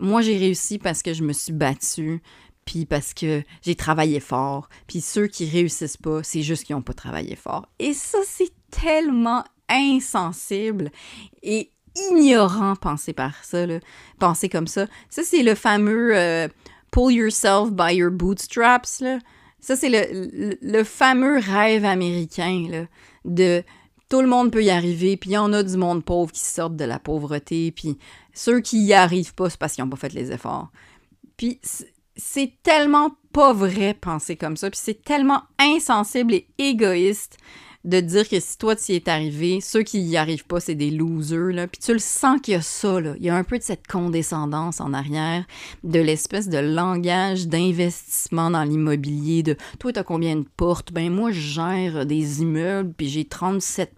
moi, 0.00 0.22
j'ai 0.22 0.36
réussi 0.36 0.78
parce 0.78 1.02
que 1.02 1.12
je 1.12 1.22
me 1.22 1.32
suis 1.32 1.52
battue, 1.52 2.22
puis 2.64 2.86
parce 2.86 3.14
que 3.14 3.42
j'ai 3.62 3.74
travaillé 3.74 4.20
fort. 4.20 4.68
Puis 4.86 5.00
ceux 5.00 5.26
qui 5.26 5.48
réussissent 5.48 5.96
pas, 5.96 6.22
c'est 6.22 6.42
juste 6.42 6.64
qu'ils 6.64 6.76
n'ont 6.76 6.82
pas 6.82 6.92
travaillé 6.92 7.34
fort. 7.36 7.66
Et 7.78 7.94
ça, 7.94 8.18
c'est 8.26 8.52
tellement 8.70 9.44
insensible 9.68 10.90
et 11.42 11.70
ignorant 12.10 12.76
penser 12.76 13.12
par 13.12 13.44
ça, 13.44 13.66
là. 13.66 13.80
penser 14.18 14.48
comme 14.48 14.66
ça. 14.66 14.86
Ça, 15.10 15.22
c'est 15.24 15.42
le 15.42 15.54
fameux 15.54 16.16
euh, 16.16 16.48
pull 16.90 17.12
yourself 17.12 17.70
by 17.72 17.94
your 17.94 18.10
bootstraps. 18.10 19.00
Là. 19.00 19.18
Ça, 19.60 19.76
c'est 19.76 19.88
le, 19.88 20.56
le, 20.60 20.84
fameux 20.84 21.38
rêve 21.38 21.84
américain 21.84 22.66
là, 22.70 22.84
de 23.24 23.62
tout 24.08 24.20
le 24.22 24.28
monde 24.28 24.50
peut 24.50 24.64
y 24.64 24.70
arriver, 24.70 25.16
puis 25.16 25.30
il 25.30 25.34
y 25.34 25.38
en 25.38 25.52
a 25.52 25.62
du 25.62 25.76
monde 25.76 26.04
pauvre 26.04 26.32
qui 26.32 26.40
sortent 26.40 26.76
de 26.76 26.84
la 26.84 26.98
pauvreté, 26.98 27.70
puis 27.72 27.98
ceux 28.32 28.60
qui 28.60 28.78
y 28.84 28.94
arrivent 28.94 29.34
pas, 29.34 29.50
c'est 29.50 29.58
parce 29.58 29.74
qu'ils 29.74 29.84
n'ont 29.84 29.90
pas 29.90 29.96
fait 29.96 30.12
les 30.12 30.32
efforts. 30.32 30.70
Puis 31.36 31.60
c'est 32.16 32.52
tellement 32.62 33.12
pas 33.32 33.52
vrai 33.52 33.94
penser 33.94 34.36
comme 34.36 34.56
ça, 34.56 34.70
puis 34.70 34.80
c'est 34.82 35.02
tellement 35.02 35.42
insensible 35.58 36.34
et 36.34 36.48
égoïste 36.58 37.36
de 37.84 38.00
dire 38.00 38.28
que 38.28 38.40
si 38.40 38.58
toi 38.58 38.74
tu 38.74 38.92
y 38.92 38.96
es 38.96 39.08
arrivé, 39.08 39.60
ceux 39.60 39.82
qui 39.82 40.00
y 40.00 40.16
arrivent 40.16 40.46
pas, 40.46 40.58
c'est 40.58 40.74
des 40.74 40.90
losers, 40.90 41.54
là. 41.54 41.68
Puis 41.68 41.80
tu 41.80 41.92
le 41.92 42.00
sens 42.00 42.40
qu'il 42.40 42.54
y 42.54 42.56
a 42.56 42.60
ça, 42.60 43.00
là. 43.00 43.14
Il 43.18 43.24
y 43.24 43.30
a 43.30 43.36
un 43.36 43.44
peu 43.44 43.56
de 43.56 43.62
cette 43.62 43.86
condescendance 43.86 44.80
en 44.80 44.92
arrière, 44.92 45.46
de 45.84 46.00
l'espèce 46.00 46.48
de 46.48 46.58
langage 46.58 47.46
d'investissement 47.46 48.50
dans 48.50 48.64
l'immobilier, 48.64 49.42
de 49.42 49.56
«toi, 49.78 49.92
t'as 49.92 50.02
combien 50.02 50.36
de 50.36 50.46
portes? 50.56 50.92
Ben 50.92 51.10
moi, 51.10 51.30
je 51.30 51.40
gère 51.40 52.04
des 52.04 52.42
immeubles, 52.42 52.92
puis 52.94 53.08
j'ai 53.08 53.24
37 53.24 53.94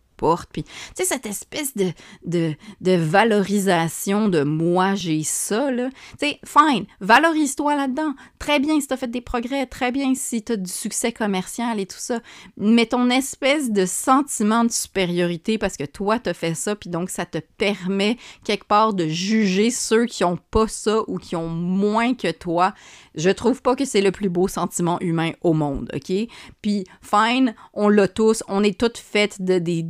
puis, 0.52 0.62
tu 0.62 0.70
sais, 0.94 1.04
cette 1.04 1.26
espèce 1.26 1.74
de, 1.74 2.56
valorisation 2.80 4.28
de 4.28 4.42
moi, 4.42 4.94
j'ai 4.94 5.22
ça, 5.22 5.70
là. 5.70 5.88
Tu 6.18 6.28
sais, 6.28 6.40
fine, 6.44 6.86
valorise-toi 7.00 7.76
là-dedans. 7.76 8.14
Très 8.38 8.60
bien 8.60 8.80
si 8.80 8.86
tu 8.86 8.94
as 8.94 8.96
fait 8.96 9.10
des 9.10 9.20
progrès, 9.20 9.66
très 9.66 9.92
bien 9.92 10.14
si 10.14 10.42
tu 10.42 10.52
as 10.52 10.56
du 10.56 10.70
succès 10.70 11.12
commercial 11.12 11.80
et 11.80 11.86
tout 11.86 11.98
ça. 11.98 12.20
Mais 12.56 12.86
ton 12.86 13.10
espèce 13.10 13.70
de 13.70 13.86
sentiment 13.86 14.64
de 14.64 14.70
supériorité 14.70 15.58
parce 15.58 15.76
que 15.76 15.84
toi, 15.84 16.18
tu 16.18 16.32
fait 16.34 16.54
ça, 16.54 16.76
puis 16.76 16.90
donc 16.90 17.10
ça 17.10 17.26
te 17.26 17.38
permet 17.38 18.16
quelque 18.44 18.66
part 18.66 18.94
de 18.94 19.08
juger 19.08 19.70
ceux 19.70 20.06
qui 20.06 20.24
ont 20.24 20.38
pas 20.50 20.68
ça 20.68 21.00
ou 21.08 21.18
qui 21.18 21.36
ont 21.36 21.48
moins 21.48 22.14
que 22.14 22.30
toi. 22.30 22.74
Je 23.14 23.30
trouve 23.30 23.62
pas 23.62 23.74
que 23.74 23.84
c'est 23.84 24.00
le 24.00 24.12
plus 24.12 24.28
beau 24.28 24.48
sentiment 24.48 24.98
humain 25.00 25.32
au 25.42 25.52
monde, 25.52 25.90
OK? 25.94 26.12
Puis, 26.62 26.84
fine, 27.02 27.54
on 27.74 27.88
l'a 27.88 28.08
tous, 28.08 28.42
on 28.48 28.62
est 28.62 28.78
toutes 28.78 28.98
faites 28.98 29.42
de, 29.42 29.58
des 29.58 29.82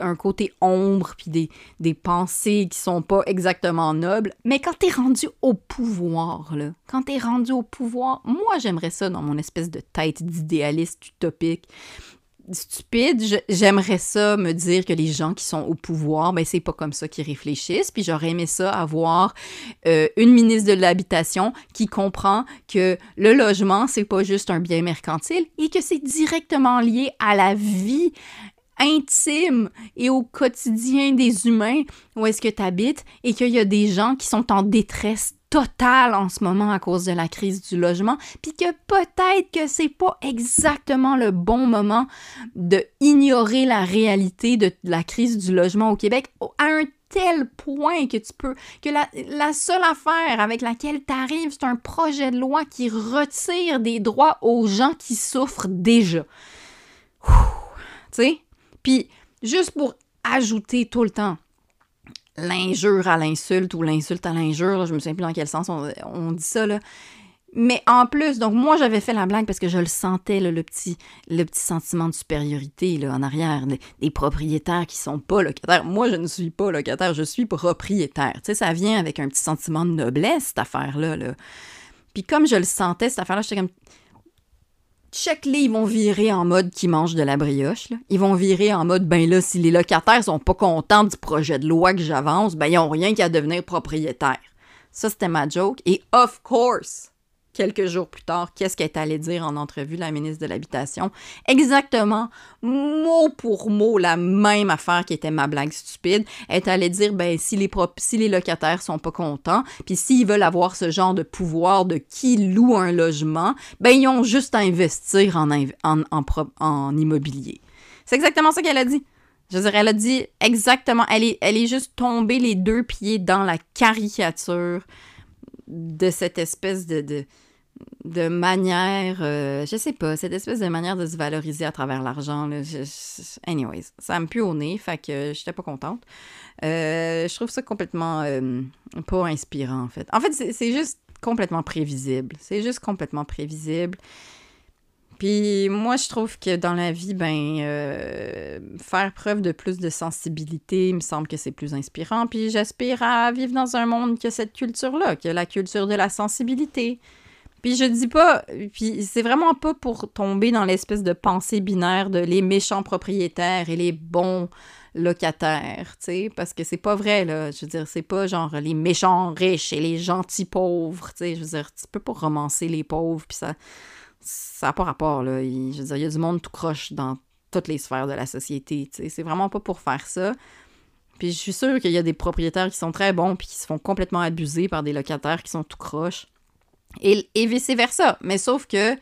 un 0.00 0.16
côté 0.16 0.52
ombre, 0.60 1.14
puis 1.16 1.30
des, 1.30 1.50
des 1.80 1.94
pensées 1.94 2.68
qui 2.70 2.78
sont 2.78 3.02
pas 3.02 3.22
exactement 3.26 3.94
nobles. 3.94 4.32
Mais 4.44 4.58
quand 4.60 4.78
t'es 4.78 4.90
rendu 4.90 5.28
au 5.42 5.54
pouvoir, 5.54 6.54
là, 6.56 6.72
quand 6.86 7.02
t'es 7.02 7.18
rendu 7.18 7.52
au 7.52 7.62
pouvoir, 7.62 8.22
moi 8.24 8.58
j'aimerais 8.60 8.90
ça 8.90 9.10
dans 9.10 9.22
mon 9.22 9.38
espèce 9.38 9.70
de 9.70 9.80
tête 9.80 10.22
d'idéaliste 10.22 11.08
utopique 11.08 11.68
stupide, 12.52 13.22
j'aimerais 13.48 13.98
ça 13.98 14.36
me 14.36 14.52
dire 14.52 14.84
que 14.84 14.92
les 14.92 15.06
gens 15.06 15.34
qui 15.34 15.44
sont 15.44 15.62
au 15.62 15.74
pouvoir, 15.74 16.32
ben 16.32 16.44
c'est 16.44 16.60
pas 16.60 16.72
comme 16.72 16.92
ça 16.92 17.08
qu'ils 17.08 17.24
réfléchissent, 17.24 17.90
puis 17.90 18.02
j'aurais 18.02 18.30
aimé 18.30 18.46
ça 18.46 18.70
avoir 18.70 19.34
euh, 19.86 20.08
une 20.16 20.32
ministre 20.32 20.68
de 20.68 20.78
l'habitation 20.78 21.52
qui 21.72 21.86
comprend 21.86 22.44
que 22.68 22.98
le 23.16 23.32
logement 23.32 23.86
c'est 23.86 24.04
pas 24.04 24.22
juste 24.22 24.50
un 24.50 24.60
bien 24.60 24.82
mercantile 24.82 25.46
et 25.58 25.70
que 25.70 25.80
c'est 25.80 26.02
directement 26.02 26.80
lié 26.80 27.10
à 27.18 27.34
la 27.34 27.54
vie 27.54 28.12
intime 28.78 29.70
et 29.96 30.10
au 30.10 30.22
quotidien 30.22 31.12
des 31.12 31.46
humains 31.46 31.82
où 32.16 32.26
est-ce 32.26 32.40
que 32.40 32.48
tu 32.48 32.62
habites 32.62 33.04
et 33.22 33.34
qu'il 33.34 33.50
y 33.50 33.58
a 33.58 33.64
des 33.64 33.88
gens 33.88 34.16
qui 34.16 34.26
sont 34.26 34.50
en 34.52 34.62
détresse 34.62 35.34
totale 35.54 36.14
en 36.14 36.28
ce 36.28 36.42
moment 36.42 36.72
à 36.72 36.80
cause 36.80 37.04
de 37.04 37.12
la 37.12 37.28
crise 37.28 37.62
du 37.62 37.76
logement, 37.76 38.18
puis 38.42 38.52
que 38.54 38.72
peut-être 38.88 39.52
que 39.52 39.68
c'est 39.68 39.88
pas 39.88 40.18
exactement 40.20 41.14
le 41.14 41.30
bon 41.30 41.68
moment 41.68 42.08
de 42.56 42.84
ignorer 42.98 43.64
la 43.64 43.84
réalité 43.84 44.56
de 44.56 44.72
la 44.82 45.04
crise 45.04 45.38
du 45.38 45.54
logement 45.54 45.90
au 45.90 45.96
Québec 45.96 46.26
à 46.58 46.64
un 46.64 46.82
tel 47.08 47.48
point 47.48 48.08
que 48.08 48.16
tu 48.16 48.32
peux 48.36 48.56
que 48.82 48.88
la, 48.88 49.08
la 49.28 49.52
seule 49.52 49.84
affaire 49.84 50.40
avec 50.40 50.60
laquelle 50.60 51.04
tu 51.04 51.14
arrives, 51.14 51.52
c'est 51.52 51.62
un 51.62 51.76
projet 51.76 52.32
de 52.32 52.38
loi 52.38 52.64
qui 52.64 52.88
retire 52.88 53.78
des 53.78 54.00
droits 54.00 54.38
aux 54.42 54.66
gens 54.66 54.94
qui 54.98 55.14
souffrent 55.14 55.68
déjà. 55.68 56.24
Tu 57.24 58.22
sais, 58.22 58.40
puis, 58.84 59.08
juste 59.42 59.72
pour 59.72 59.94
ajouter 60.22 60.86
tout 60.86 61.02
le 61.02 61.10
temps 61.10 61.36
l'injure 62.36 63.08
à 63.08 63.16
l'insulte 63.16 63.74
ou 63.74 63.82
l'insulte 63.82 64.26
à 64.26 64.32
l'injure, 64.32 64.86
je 64.86 64.94
me 64.94 64.98
souviens 64.98 65.14
plus 65.14 65.22
dans 65.22 65.32
quel 65.32 65.48
sens 65.48 65.68
on, 65.68 66.32
dit 66.32 66.42
ça, 66.42 66.66
là. 66.66 66.78
Mais 67.56 67.82
en 67.86 68.06
plus, 68.06 68.40
donc 68.40 68.52
moi 68.52 68.76
j'avais 68.76 68.98
fait 68.98 69.12
la 69.12 69.26
blague 69.26 69.46
parce 69.46 69.60
que 69.60 69.68
je 69.68 69.78
le 69.78 69.86
sentais, 69.86 70.40
le, 70.40 70.62
petit, 70.64 70.98
le 71.28 71.44
petit 71.44 71.60
sentiment 71.60 72.08
de 72.08 72.14
supériorité 72.14 72.98
là, 72.98 73.14
en 73.14 73.22
arrière 73.22 73.68
des, 74.00 74.10
propriétaires 74.10 74.86
qui 74.88 74.96
sont 74.96 75.20
pas 75.20 75.40
locataires. 75.40 75.84
Moi 75.84 76.10
je 76.10 76.16
ne 76.16 76.26
suis 76.26 76.50
pas 76.50 76.72
locataire, 76.72 77.14
je 77.14 77.22
suis 77.22 77.46
propriétaire. 77.46 78.32
Tu 78.34 78.40
sais, 78.46 78.54
ça 78.54 78.72
vient 78.72 78.98
avec 78.98 79.20
un 79.20 79.28
petit 79.28 79.40
sentiment 79.40 79.84
de 79.84 79.92
noblesse, 79.92 80.46
cette 80.46 80.58
affaire-là. 80.58 81.16
Là. 81.16 81.34
Puis 82.12 82.24
comme 82.24 82.48
je 82.48 82.56
le 82.56 82.64
sentais, 82.64 83.08
cette 83.08 83.20
affaire-là, 83.20 83.42
j'étais 83.42 83.56
comme. 83.56 83.70
Chaque 85.16 85.46
lit, 85.46 85.66
ils 85.66 85.70
vont 85.70 85.84
virer 85.84 86.32
en 86.32 86.44
mode 86.44 86.70
qui 86.70 86.88
mange 86.88 87.14
de 87.14 87.22
la 87.22 87.36
brioche. 87.36 87.86
Ils 88.10 88.18
vont 88.18 88.34
virer 88.34 88.74
en 88.74 88.84
mode, 88.84 89.08
ben 89.08 89.30
là, 89.30 89.40
si 89.40 89.60
les 89.60 89.70
locataires 89.70 90.24
sont 90.24 90.40
pas 90.40 90.54
contents 90.54 91.04
du 91.04 91.16
projet 91.16 91.60
de 91.60 91.68
loi 91.68 91.94
que 91.94 92.02
j'avance, 92.02 92.56
ben 92.56 92.66
ils 92.66 92.78
ont 92.78 92.88
rien 92.88 93.14
qu'à 93.14 93.28
devenir 93.28 93.62
propriétaires. 93.62 94.40
Ça, 94.90 95.08
c'était 95.08 95.28
ma 95.28 95.48
joke. 95.48 95.78
Et 95.86 96.02
of 96.10 96.40
course, 96.42 97.12
quelques 97.54 97.86
jours 97.86 98.08
plus 98.08 98.22
tard, 98.22 98.52
qu'est-ce 98.54 98.76
qu'elle 98.76 98.88
est 98.88 98.96
allée 98.96 99.18
dire 99.18 99.44
en 99.46 99.56
entrevue, 99.56 99.96
la 99.96 100.10
ministre 100.10 100.42
de 100.42 100.46
l'Habitation? 100.46 101.10
Exactement, 101.48 102.28
mot 102.60 103.30
pour 103.30 103.70
mot, 103.70 103.96
la 103.96 104.16
même 104.16 104.68
affaire 104.70 105.04
qui 105.04 105.14
était 105.14 105.30
ma 105.30 105.46
blague 105.46 105.72
stupide. 105.72 106.26
Elle 106.48 106.56
est 106.56 106.68
allée 106.68 106.90
dire, 106.90 107.12
ben, 107.14 107.38
si 107.38 107.56
les, 107.56 107.70
si 107.96 108.28
locataires 108.28 108.82
sont 108.82 108.98
pas 108.98 109.12
contents, 109.12 109.64
puis 109.86 109.96
s'ils 109.96 110.26
veulent 110.26 110.42
avoir 110.42 110.76
ce 110.76 110.90
genre 110.90 111.14
de 111.14 111.22
pouvoir 111.22 111.84
de 111.84 111.96
qui 111.96 112.36
loue 112.36 112.76
un 112.76 112.92
logement, 112.92 113.54
ben, 113.80 113.90
ils 113.90 114.08
ont 114.08 114.22
juste 114.22 114.54
à 114.54 114.58
investir 114.58 115.36
en, 115.36 116.96
immobilier. 116.96 117.60
C'est 118.04 118.16
exactement 118.16 118.52
ça 118.52 118.62
qu'elle 118.62 118.78
a 118.78 118.84
dit. 118.84 119.04
Je 119.52 119.58
dire, 119.58 119.74
elle 119.74 119.88
a 119.88 119.92
dit 119.92 120.26
exactement, 120.40 121.04
elle 121.08 121.22
est, 121.22 121.66
juste 121.66 121.92
tombée 121.96 122.38
les 122.38 122.54
deux 122.54 122.82
pieds 122.82 123.18
dans 123.18 123.44
la 123.44 123.58
caricature 123.74 124.80
de 125.68 126.10
cette 126.10 126.38
espèce 126.38 126.86
de 126.86 127.24
manière, 128.28 129.18
euh, 129.20 129.66
je 129.66 129.76
sais 129.76 129.92
pas, 129.92 130.16
cette 130.16 130.32
espèce 130.32 130.60
de 130.60 130.68
manière 130.68 130.96
de 130.96 131.06
se 131.06 131.16
valoriser 131.16 131.64
à 131.64 131.72
travers 131.72 132.02
l'argent. 132.02 132.48
anyways, 133.46 133.84
ça 133.98 134.20
me 134.20 134.26
pue 134.26 134.40
au 134.40 134.54
nez, 134.54 134.78
fait 134.78 134.98
que 134.98 135.32
j'étais 135.34 135.52
pas 135.52 135.62
contente. 135.62 136.02
Euh, 136.64 137.26
je 137.26 137.34
trouve 137.34 137.50
ça 137.50 137.62
complètement 137.62 138.22
euh, 138.22 138.62
pas 139.06 139.26
inspirant, 139.26 139.82
en 139.82 139.88
fait. 139.88 140.08
En 140.12 140.20
fait, 140.20 140.32
c'est 140.32 140.72
juste 140.72 140.98
complètement 141.20 141.62
prévisible. 141.62 142.36
C'est 142.38 142.62
juste 142.62 142.80
complètement 142.80 143.24
prévisible. 143.24 143.98
Puis 145.18 145.68
moi, 145.68 145.96
je 145.96 146.08
trouve 146.08 146.38
que 146.38 146.56
dans 146.56 146.74
la 146.74 146.92
vie, 146.92 147.14
ben, 147.14 147.58
faire 148.78 149.12
preuve 149.14 149.40
de 149.40 149.52
plus 149.52 149.78
de 149.78 149.88
sensibilité, 149.88 150.90
il 150.90 150.96
me 150.96 151.00
semble 151.00 151.28
que 151.28 151.36
c'est 151.36 151.52
plus 151.52 151.72
inspirant. 151.72 152.26
Puis 152.26 152.50
j'aspire 152.50 153.02
à 153.02 153.32
vivre 153.32 153.54
dans 153.54 153.76
un 153.76 153.86
monde 153.86 154.18
qui 154.18 154.26
a 154.26 154.30
cette 154.30 154.52
culture-là, 154.52 155.16
qui 155.16 155.28
a 155.28 155.32
la 155.32 155.46
culture 155.46 155.86
de 155.86 155.94
la 155.94 156.08
sensibilité. 156.08 157.00
Puis 157.64 157.76
je 157.76 157.84
dis 157.84 158.08
pas, 158.08 158.44
puis 158.74 159.02
c'est 159.04 159.22
vraiment 159.22 159.54
pas 159.54 159.72
pour 159.72 160.12
tomber 160.12 160.52
dans 160.52 160.66
l'espèce 160.66 161.02
de 161.02 161.14
pensée 161.14 161.62
binaire 161.62 162.10
de 162.10 162.18
les 162.18 162.42
méchants 162.42 162.82
propriétaires 162.82 163.70
et 163.70 163.76
les 163.76 163.90
bons 163.90 164.50
locataires, 164.94 165.96
tu 165.96 166.04
sais, 166.04 166.30
parce 166.36 166.52
que 166.52 166.62
c'est 166.62 166.76
pas 166.76 166.94
vrai, 166.94 167.24
là. 167.24 167.50
Je 167.52 167.64
veux 167.64 167.70
dire, 167.70 167.88
c'est 167.88 168.02
pas 168.02 168.26
genre 168.26 168.54
les 168.60 168.74
méchants 168.74 169.32
riches 169.32 169.72
et 169.72 169.80
les 169.80 169.96
gentils 169.96 170.44
pauvres, 170.44 171.08
tu 171.12 171.20
sais. 171.20 171.36
Je 171.36 171.40
veux 171.40 171.46
dire, 171.46 171.70
tu 171.74 171.86
peux 171.90 172.00
pas 172.00 172.12
romancer 172.12 172.68
les 172.68 172.84
pauvres, 172.84 173.24
puis 173.26 173.38
ça, 173.38 173.54
ça 174.20 174.66
n'a 174.66 174.72
pas 174.74 174.84
rapport, 174.84 175.22
là. 175.22 175.42
je 175.42 175.78
veux 175.78 175.84
dire, 175.84 175.96
il 175.96 176.02
y 176.02 176.06
a 176.06 176.10
du 176.10 176.18
monde 176.18 176.42
tout 176.42 176.50
croche 176.50 176.92
dans 176.92 177.16
toutes 177.50 177.68
les 177.68 177.78
sphères 177.78 178.06
de 178.06 178.12
la 178.12 178.26
société, 178.26 178.90
tu 178.92 179.04
sais. 179.04 179.08
C'est 179.08 179.22
vraiment 179.22 179.48
pas 179.48 179.60
pour 179.60 179.80
faire 179.80 180.06
ça. 180.06 180.32
Puis 181.18 181.32
je 181.32 181.38
suis 181.38 181.54
sûre 181.54 181.80
qu'il 181.80 181.92
y 181.92 181.98
a 181.98 182.02
des 182.02 182.12
propriétaires 182.12 182.68
qui 182.70 182.76
sont 182.76 182.92
très 182.92 183.14
bons 183.14 183.36
puis 183.36 183.46
qui 183.46 183.56
se 183.56 183.64
font 183.64 183.78
complètement 183.78 184.20
abuser 184.20 184.68
par 184.68 184.82
des 184.82 184.92
locataires 184.92 185.42
qui 185.42 185.50
sont 185.50 185.64
tout 185.64 185.78
croches. 185.78 186.26
Et, 187.00 187.28
vice-versa. 187.34 188.18
Mais 188.20 188.38
sauf 188.38 188.66
que 188.66 188.94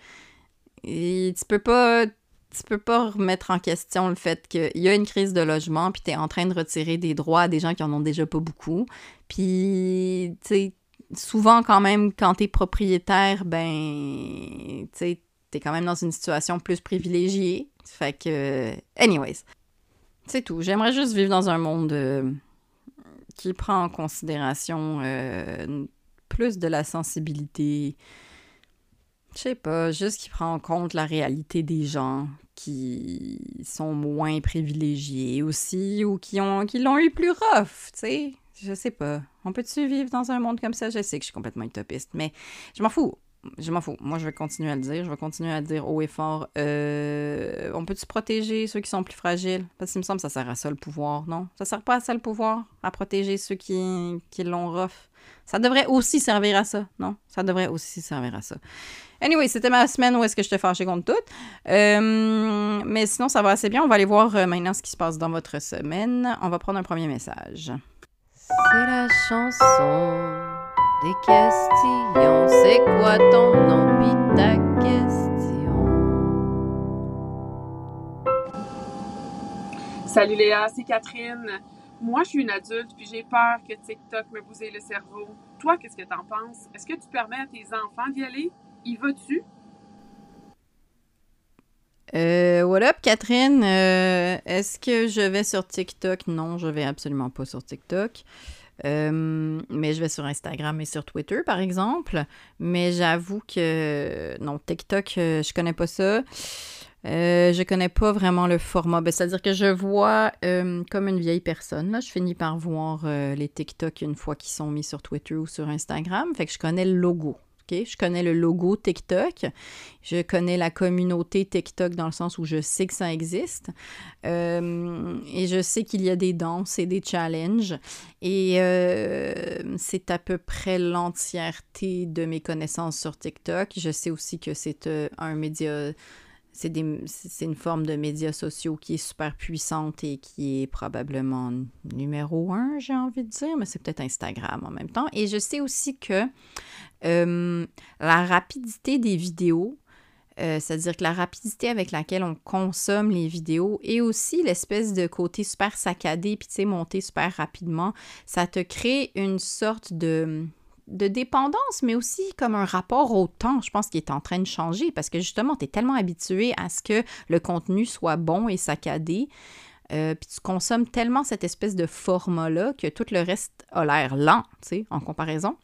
tu 0.84 1.44
peux 1.46 1.58
pas 1.58 2.06
tu 2.54 2.62
peux 2.64 2.78
pas 2.78 3.10
remettre 3.10 3.50
en 3.50 3.58
question 3.58 4.08
le 4.08 4.14
fait 4.14 4.46
qu'il 4.46 4.70
y 4.74 4.88
a 4.88 4.94
une 4.94 5.06
crise 5.06 5.32
de 5.32 5.40
logement, 5.40 5.90
puis 5.90 6.02
tu 6.04 6.10
es 6.10 6.16
en 6.16 6.28
train 6.28 6.44
de 6.44 6.52
retirer 6.52 6.98
des 6.98 7.14
droits 7.14 7.42
à 7.42 7.48
des 7.48 7.60
gens 7.60 7.74
qui 7.74 7.82
en 7.82 7.92
ont 7.92 8.00
déjà 8.00 8.26
pas 8.26 8.40
beaucoup. 8.40 8.84
Puis, 9.26 10.36
tu 10.42 10.48
sais, 10.48 10.72
souvent, 11.16 11.62
quand 11.62 11.80
même, 11.80 12.12
quand 12.12 12.34
tu 12.34 12.44
es 12.44 12.48
propriétaire, 12.48 13.46
ben, 13.46 14.86
tu 14.92 14.98
sais, 14.98 15.20
tu 15.50 15.58
es 15.58 15.60
quand 15.60 15.72
même 15.72 15.86
dans 15.86 15.94
une 15.94 16.12
situation 16.12 16.60
plus 16.60 16.80
privilégiée. 16.80 17.68
Fait 17.86 18.12
que, 18.12 18.74
anyways, 18.96 19.44
c'est 20.26 20.42
tout. 20.42 20.62
J'aimerais 20.62 20.92
juste 20.92 21.14
vivre 21.14 21.30
dans 21.30 21.48
un 21.48 21.58
monde 21.58 21.92
euh, 21.92 22.30
qui 23.36 23.52
prend 23.52 23.84
en 23.84 23.88
considération 23.88 25.00
euh, 25.02 25.86
plus 26.32 26.58
de 26.58 26.66
la 26.66 26.82
sensibilité. 26.82 27.96
Je 29.34 29.40
sais 29.40 29.54
pas, 29.54 29.90
juste 29.90 30.20
qui 30.20 30.30
prend 30.30 30.54
en 30.54 30.58
compte 30.58 30.94
la 30.94 31.04
réalité 31.04 31.62
des 31.62 31.84
gens 31.84 32.28
qui 32.54 33.38
sont 33.64 33.94
moins 33.94 34.40
privilégiés 34.40 35.42
aussi 35.42 36.04
ou 36.04 36.18
qui 36.18 36.40
ont 36.40 36.66
qui 36.66 36.78
l'ont 36.78 36.98
eu 36.98 37.10
plus 37.10 37.30
rough, 37.30 37.90
tu 37.92 38.00
sais. 38.00 38.32
Je 38.54 38.74
sais 38.74 38.90
pas. 38.90 39.22
On 39.44 39.52
peut-tu 39.52 39.86
vivre 39.86 40.10
dans 40.10 40.30
un 40.30 40.38
monde 40.38 40.60
comme 40.60 40.74
ça? 40.74 40.90
Je 40.90 41.02
sais 41.02 41.18
que 41.18 41.22
je 41.22 41.26
suis 41.26 41.34
complètement 41.34 41.64
utopiste, 41.64 42.10
mais 42.14 42.32
je 42.76 42.82
m'en 42.82 42.90
fous 42.90 43.16
je 43.58 43.72
m'en 43.72 43.80
fous. 43.80 43.96
Moi, 44.00 44.18
je 44.18 44.24
vais 44.24 44.32
continuer 44.32 44.70
à 44.70 44.76
le 44.76 44.80
dire. 44.80 45.04
Je 45.04 45.10
vais 45.10 45.16
continuer 45.16 45.52
à 45.52 45.60
dire 45.60 45.88
haut 45.88 46.00
et 46.00 46.06
fort. 46.06 46.48
Euh, 46.58 47.72
on 47.74 47.84
peut-tu 47.84 48.06
protéger 48.06 48.66
ceux 48.66 48.80
qui 48.80 48.90
sont 48.90 49.02
plus 49.02 49.16
fragiles? 49.16 49.66
Parce 49.78 49.92
qu'il 49.92 49.98
me 49.98 50.04
semble 50.04 50.18
que 50.18 50.22
ça 50.22 50.28
sert 50.28 50.48
à 50.48 50.54
ça 50.54 50.70
le 50.70 50.76
pouvoir, 50.76 51.26
non? 51.26 51.48
Ça 51.56 51.64
sert 51.64 51.82
pas 51.82 51.96
à 51.96 52.00
ça 52.00 52.14
le 52.14 52.20
pouvoir, 52.20 52.64
à 52.82 52.90
protéger 52.90 53.36
ceux 53.36 53.54
qui, 53.54 54.22
qui 54.30 54.44
l'ont 54.44 54.70
rough? 54.70 55.10
Ça 55.44 55.58
devrait 55.58 55.86
aussi 55.86 56.20
servir 56.20 56.56
à 56.56 56.64
ça, 56.64 56.86
non? 56.98 57.16
Ça 57.26 57.42
devrait 57.42 57.66
aussi 57.66 58.00
servir 58.00 58.34
à 58.34 58.42
ça. 58.42 58.56
Anyway, 59.20 59.46
c'était 59.48 59.70
ma 59.70 59.86
semaine 59.86 60.16
où 60.16 60.24
est-ce 60.24 60.34
que 60.34 60.42
je 60.42 60.50
te 60.50 60.58
fâchais 60.58 60.84
contre 60.84 61.12
tout. 61.12 61.20
Euh, 61.68 62.82
mais 62.84 63.06
sinon, 63.06 63.28
ça 63.28 63.40
va 63.42 63.50
assez 63.50 63.68
bien. 63.68 63.82
On 63.82 63.88
va 63.88 63.94
aller 63.94 64.04
voir 64.04 64.34
euh, 64.34 64.46
maintenant 64.46 64.74
ce 64.74 64.82
qui 64.82 64.90
se 64.90 64.96
passe 64.96 65.16
dans 65.18 65.30
votre 65.30 65.60
semaine. 65.60 66.36
On 66.42 66.48
va 66.48 66.58
prendre 66.58 66.78
un 66.78 66.82
premier 66.82 67.06
message. 67.06 67.72
C'est 68.32 68.86
la 68.86 69.08
chanson 69.28 70.18
des 71.04 71.14
questions. 71.26 72.48
C'est 72.48 72.78
quoi 72.84 73.18
ton 73.30 73.54
nom? 73.68 74.00
Pis 74.00 74.36
ta 74.36 74.56
question? 74.82 75.72
Salut 80.06 80.34
Léa, 80.34 80.66
c'est 80.74 80.84
Catherine. 80.84 81.60
Moi, 82.02 82.24
je 82.24 82.30
suis 82.30 82.42
une 82.42 82.50
adulte 82.50 82.90
puis 82.96 83.06
j'ai 83.06 83.22
peur 83.22 83.58
que 83.66 83.74
TikTok 83.74 84.26
me 84.32 84.40
bousille 84.40 84.72
le 84.72 84.80
cerveau. 84.80 85.28
Toi, 85.60 85.78
qu'est-ce 85.78 85.96
que 85.96 86.02
t'en 86.02 86.24
penses? 86.24 86.68
Est-ce 86.74 86.84
que 86.84 86.94
tu 86.94 87.08
permets 87.08 87.36
à 87.36 87.46
tes 87.46 87.64
enfants 87.68 88.10
d'y 88.12 88.24
aller? 88.24 88.50
Y 88.84 88.96
vas-tu? 88.96 89.44
Euh, 92.12 92.64
what 92.64 92.82
up, 92.82 92.96
Catherine? 93.02 93.62
Euh, 93.62 94.36
est-ce 94.44 94.80
que 94.80 95.06
je 95.06 95.20
vais 95.20 95.44
sur 95.44 95.64
TikTok? 95.64 96.26
Non, 96.26 96.58
je 96.58 96.66
vais 96.66 96.82
absolument 96.82 97.30
pas 97.30 97.44
sur 97.44 97.64
TikTok. 97.64 98.24
Euh, 98.84 99.60
mais 99.70 99.94
je 99.94 100.00
vais 100.00 100.08
sur 100.08 100.24
Instagram 100.24 100.80
et 100.80 100.84
sur 100.84 101.04
Twitter, 101.04 101.42
par 101.46 101.60
exemple. 101.60 102.24
Mais 102.58 102.90
j'avoue 102.90 103.40
que 103.46 104.36
non, 104.40 104.58
TikTok, 104.58 105.14
euh, 105.18 105.42
je 105.44 105.54
connais 105.54 105.72
pas 105.72 105.86
ça. 105.86 106.22
Euh, 107.04 107.52
je 107.52 107.62
connais 107.62 107.88
pas 107.88 108.12
vraiment 108.12 108.46
le 108.46 108.58
format. 108.58 109.00
Ben, 109.00 109.10
c'est-à-dire 109.12 109.42
que 109.42 109.52
je 109.52 109.66
vois 109.66 110.32
comme 110.42 111.08
une 111.08 111.18
vieille 111.20 111.40
personne. 111.40 111.90
Là, 111.90 112.00
je 112.00 112.10
finis 112.10 112.34
par 112.34 112.56
voir 112.58 113.04
les 113.06 113.48
TikTok 113.48 114.02
une 114.02 114.14
fois 114.14 114.36
qu'ils 114.36 114.52
sont 114.52 114.70
mis 114.70 114.84
sur 114.84 115.02
Twitter 115.02 115.34
ou 115.34 115.46
sur 115.46 115.68
Instagram. 115.68 116.28
Fait 116.34 116.46
que 116.46 116.52
je 116.52 116.58
connais 116.58 116.84
le 116.84 116.94
logo. 116.94 117.36
Je 117.72 117.96
connais 117.96 118.22
le 118.22 118.32
logo 118.32 118.76
TikTok. 118.76 119.46
Je 120.02 120.22
connais 120.22 120.56
la 120.56 120.70
communauté 120.70 121.44
TikTok 121.44 121.94
dans 121.94 122.06
le 122.06 122.12
sens 122.12 122.38
où 122.38 122.44
je 122.44 122.60
sais 122.60 122.86
que 122.86 122.94
ça 122.94 123.12
existe. 123.12 123.68
Euh, 124.26 125.16
et 125.32 125.46
je 125.46 125.62
sais 125.62 125.84
qu'il 125.84 126.02
y 126.02 126.10
a 126.10 126.16
des 126.16 126.32
danses 126.32 126.78
et 126.78 126.86
des 126.86 127.02
challenges. 127.04 127.74
Et 128.20 128.56
euh, 128.60 129.32
c'est 129.78 130.10
à 130.10 130.18
peu 130.18 130.38
près 130.38 130.78
l'entièreté 130.78 132.06
de 132.06 132.24
mes 132.24 132.40
connaissances 132.40 132.98
sur 132.98 133.16
TikTok. 133.16 133.70
Je 133.76 133.90
sais 133.90 134.10
aussi 134.10 134.38
que 134.38 134.54
c'est 134.54 134.86
euh, 134.86 135.08
un 135.18 135.34
média 135.34 135.92
c'est 136.52 136.76
une 136.76 137.54
forme 137.54 137.86
de 137.86 137.96
médias 137.96 138.32
sociaux 138.32 138.76
qui 138.76 138.94
est 138.94 139.08
super 139.08 139.34
puissante 139.36 140.04
et 140.04 140.18
qui 140.18 140.62
est 140.62 140.66
probablement 140.66 141.50
numéro 141.94 142.52
un, 142.52 142.78
j'ai 142.78 142.94
envie 142.94 143.24
de 143.24 143.30
dire, 143.30 143.56
mais 143.56 143.64
c'est 143.64 143.82
peut-être 143.82 144.00
Instagram 144.00 144.62
en 144.66 144.70
même 144.70 144.90
temps. 144.90 145.06
Et 145.12 145.26
je 145.26 145.38
sais 145.38 145.60
aussi 145.60 145.96
que 145.96 146.24
euh, 147.04 147.66
la 148.00 148.26
rapidité 148.26 148.98
des 148.98 149.16
vidéos, 149.16 149.78
euh, 150.40 150.60
c'est-à-dire 150.60 150.96
que 150.96 151.02
la 151.02 151.12
rapidité 151.12 151.68
avec 151.68 151.90
laquelle 151.90 152.22
on 152.22 152.34
consomme 152.34 153.10
les 153.10 153.28
vidéos 153.28 153.80
et 153.82 154.00
aussi 154.00 154.42
l'espèce 154.42 154.92
de 154.92 155.06
côté 155.06 155.44
super 155.44 155.76
saccadé, 155.76 156.36
puis 156.36 156.48
tu 156.48 156.54
sais, 156.54 156.64
monter 156.66 157.00
super 157.00 157.32
rapidement, 157.32 157.94
ça 158.26 158.46
te 158.46 158.60
crée 158.60 159.10
une 159.14 159.38
sorte 159.38 159.92
de 159.92 160.46
de 160.88 161.08
dépendance, 161.08 161.82
mais 161.82 161.94
aussi 161.94 162.22
comme 162.36 162.54
un 162.54 162.64
rapport 162.64 163.12
au 163.14 163.26
temps, 163.26 163.60
je 163.60 163.70
pense 163.70 163.88
qu'il 163.88 163.98
est 163.98 164.10
en 164.10 164.20
train 164.20 164.38
de 164.38 164.46
changer 164.46 164.90
parce 164.90 165.10
que 165.10 165.20
justement, 165.20 165.56
tu 165.56 165.64
es 165.64 165.68
tellement 165.68 165.94
habitué 165.94 166.52
à 166.56 166.68
ce 166.68 166.82
que 166.82 167.02
le 167.28 167.40
contenu 167.40 167.86
soit 167.86 168.16
bon 168.16 168.48
et 168.48 168.56
saccadé, 168.56 169.28
euh, 169.92 170.14
puis 170.14 170.28
tu 170.34 170.40
consommes 170.40 170.86
tellement 170.86 171.24
cette 171.24 171.44
espèce 171.44 171.76
de 171.76 171.86
format-là 171.86 172.72
que 172.76 172.86
tout 172.86 173.06
le 173.10 173.20
reste 173.20 173.66
a 173.70 173.84
l'air 173.84 174.16
lent, 174.16 174.42
tu 174.62 174.68
sais, 174.68 174.86
en 174.90 175.00
comparaison. 175.00 175.56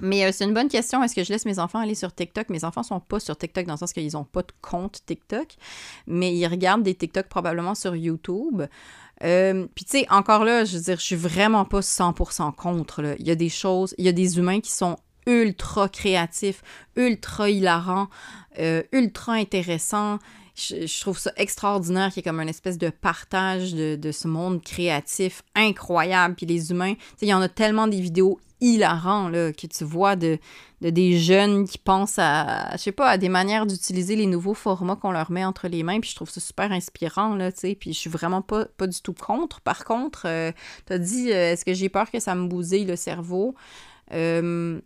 Mais 0.00 0.24
euh, 0.24 0.30
c'est 0.32 0.44
une 0.44 0.52
bonne 0.52 0.68
question. 0.68 1.02
Est-ce 1.02 1.14
que 1.14 1.24
je 1.24 1.32
laisse 1.32 1.46
mes 1.46 1.58
enfants 1.58 1.78
aller 1.78 1.94
sur 1.94 2.14
TikTok? 2.14 2.50
Mes 2.50 2.64
enfants 2.64 2.82
sont 2.82 3.00
pas 3.00 3.18
sur 3.18 3.36
TikTok 3.36 3.66
dans 3.66 3.74
le 3.74 3.78
sens 3.78 3.92
qu'ils 3.92 4.12
n'ont 4.12 4.24
pas 4.24 4.42
de 4.42 4.52
compte 4.60 5.00
TikTok, 5.06 5.56
mais 6.06 6.36
ils 6.36 6.46
regardent 6.46 6.82
des 6.82 6.94
TikTok 6.94 7.28
probablement 7.28 7.74
sur 7.74 7.96
YouTube. 7.96 8.62
Euh, 9.24 9.66
puis 9.74 9.84
tu 9.84 9.98
sais, 9.98 10.06
encore 10.10 10.44
là, 10.44 10.64
je 10.64 10.76
veux 10.76 10.82
dire, 10.82 10.98
je 10.98 11.04
suis 11.04 11.16
vraiment 11.16 11.64
pas 11.64 11.80
100% 11.80 12.54
contre. 12.54 13.16
Il 13.18 13.26
y 13.26 13.30
a 13.30 13.34
des 13.34 13.48
choses, 13.48 13.94
il 13.98 14.04
y 14.04 14.08
a 14.08 14.12
des 14.12 14.38
humains 14.38 14.60
qui 14.60 14.70
sont 14.70 14.96
ultra 15.26 15.88
créatifs, 15.88 16.62
ultra 16.96 17.50
hilarants, 17.50 18.08
euh, 18.58 18.82
ultra 18.92 19.32
intéressants. 19.32 20.18
Je, 20.54 21.00
trouve 21.00 21.18
ça 21.18 21.32
extraordinaire 21.36 22.08
qu'il 22.08 22.18
y 22.18 22.20
ait 22.20 22.30
comme 22.30 22.40
une 22.40 22.48
espèce 22.48 22.78
de 22.78 22.88
partage 22.88 23.74
de, 23.74 23.96
de 23.96 24.12
ce 24.12 24.26
monde 24.26 24.62
créatif 24.62 25.42
incroyable. 25.54 26.34
Puis 26.34 26.46
les 26.46 26.70
humains, 26.70 26.94
tu 26.94 27.00
sais, 27.00 27.26
il 27.26 27.28
y 27.28 27.34
en 27.34 27.42
a 27.42 27.48
tellement 27.48 27.86
des 27.86 28.00
vidéos 28.00 28.40
hilarants 28.60 29.28
là, 29.28 29.52
que 29.52 29.66
tu 29.66 29.84
vois 29.84 30.16
de, 30.16 30.38
de, 30.80 30.90
des 30.90 31.18
jeunes 31.18 31.66
qui 31.66 31.78
pensent 31.78 32.18
à, 32.18 32.72
je 32.72 32.78
sais 32.82 32.92
pas, 32.92 33.08
à 33.08 33.18
des 33.18 33.28
manières 33.28 33.66
d'utiliser 33.66 34.16
les 34.16 34.26
nouveaux 34.26 34.54
formats 34.54 34.96
qu'on 34.96 35.10
leur 35.10 35.30
met 35.30 35.44
entre 35.44 35.68
les 35.68 35.82
mains. 35.82 36.00
Puis 36.00 36.10
je 36.10 36.16
trouve 36.16 36.30
ça 36.30 36.40
super 36.40 36.72
inspirant, 36.72 37.34
là, 37.34 37.52
tu 37.52 37.60
sais. 37.60 37.74
Puis 37.74 37.92
je 37.92 37.98
suis 37.98 38.10
vraiment 38.10 38.42
pas, 38.42 38.64
pas 38.64 38.86
du 38.86 39.00
tout 39.00 39.14
contre. 39.14 39.60
Par 39.60 39.84
contre, 39.84 40.22
euh, 40.26 40.52
tu 40.86 40.92
as 40.92 40.98
dit, 40.98 41.32
euh, 41.32 41.52
est-ce 41.52 41.64
que 41.64 41.74
j'ai 41.74 41.88
peur 41.88 42.10
que 42.10 42.20
ça 42.20 42.34
me 42.34 42.48
bousille 42.48 42.84
le 42.84 42.96
cerveau? 42.96 43.54
Euh, 44.12 44.80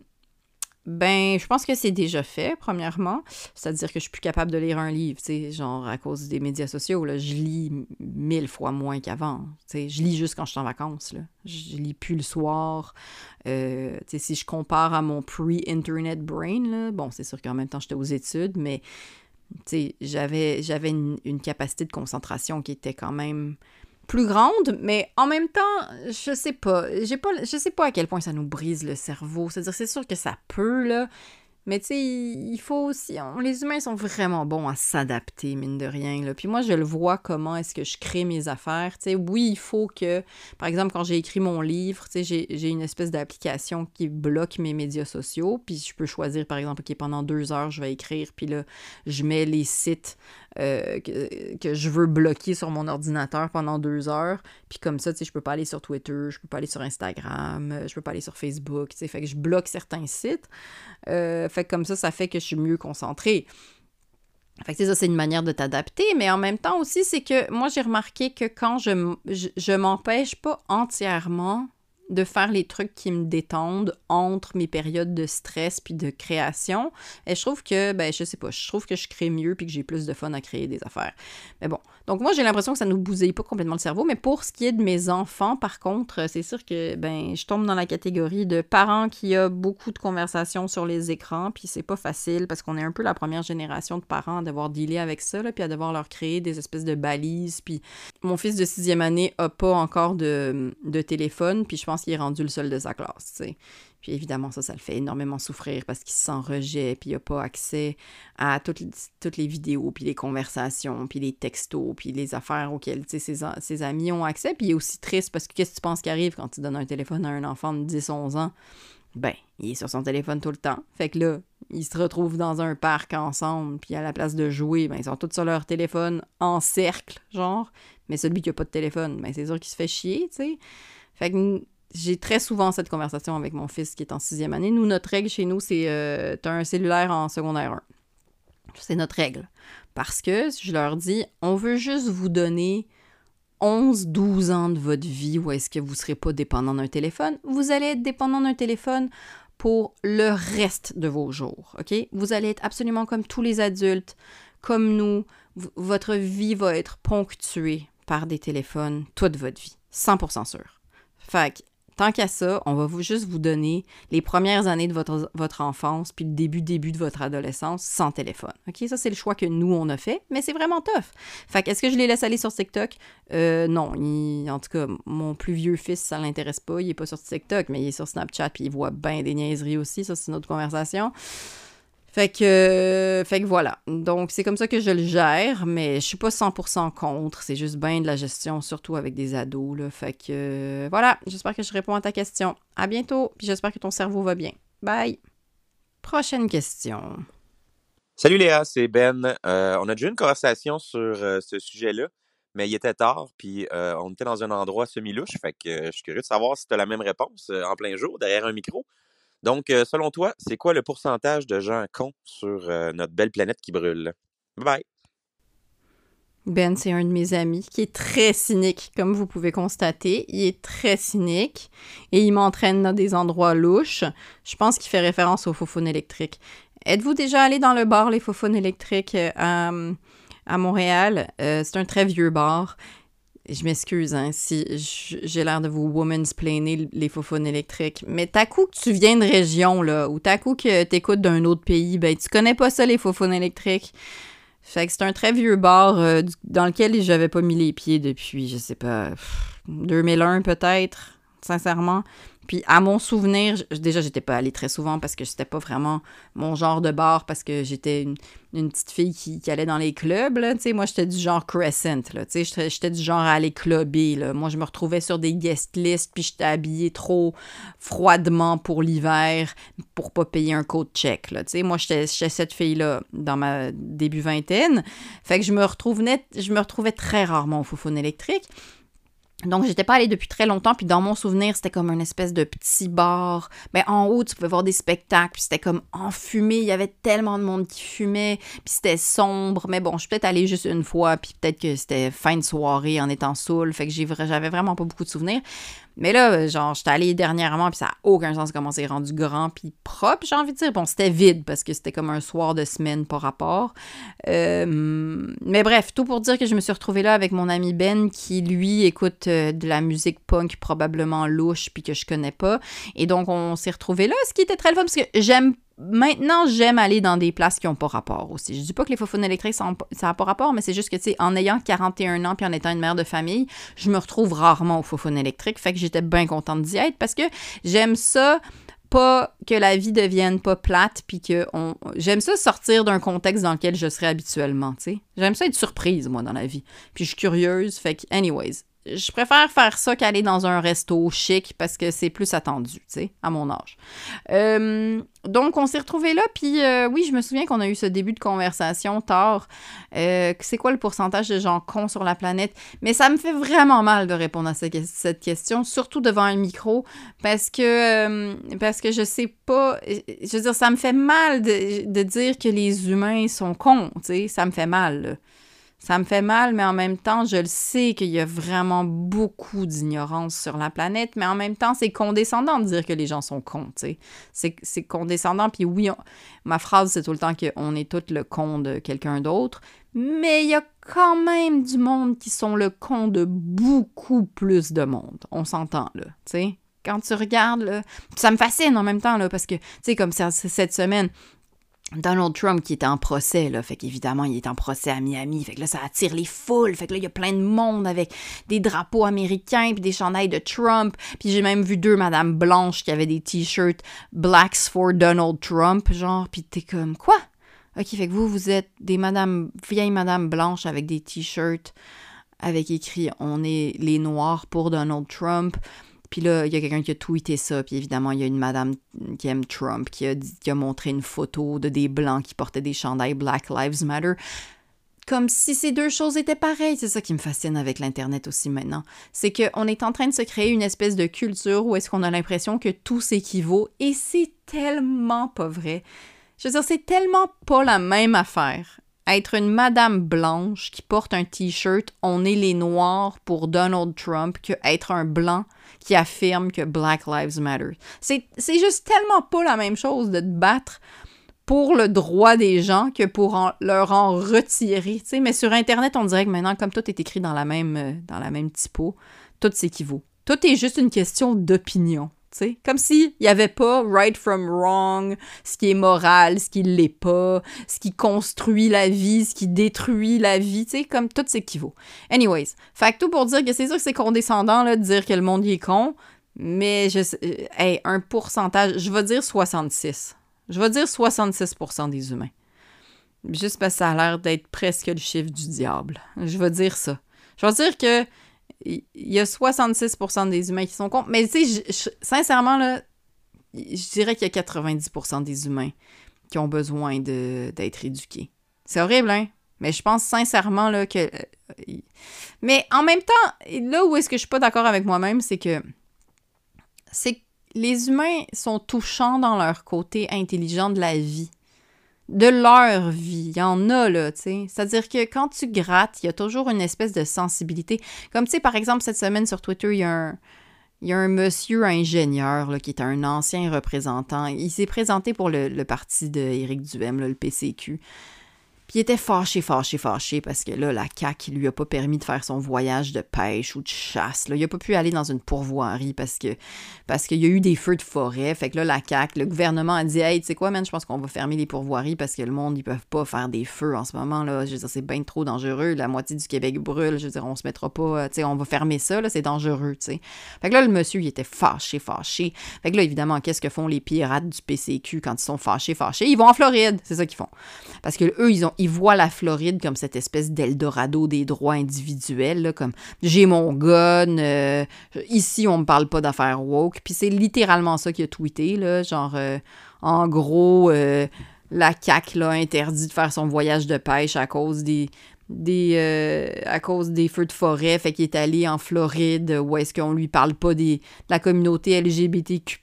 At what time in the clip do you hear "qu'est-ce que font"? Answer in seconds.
553.19-553.67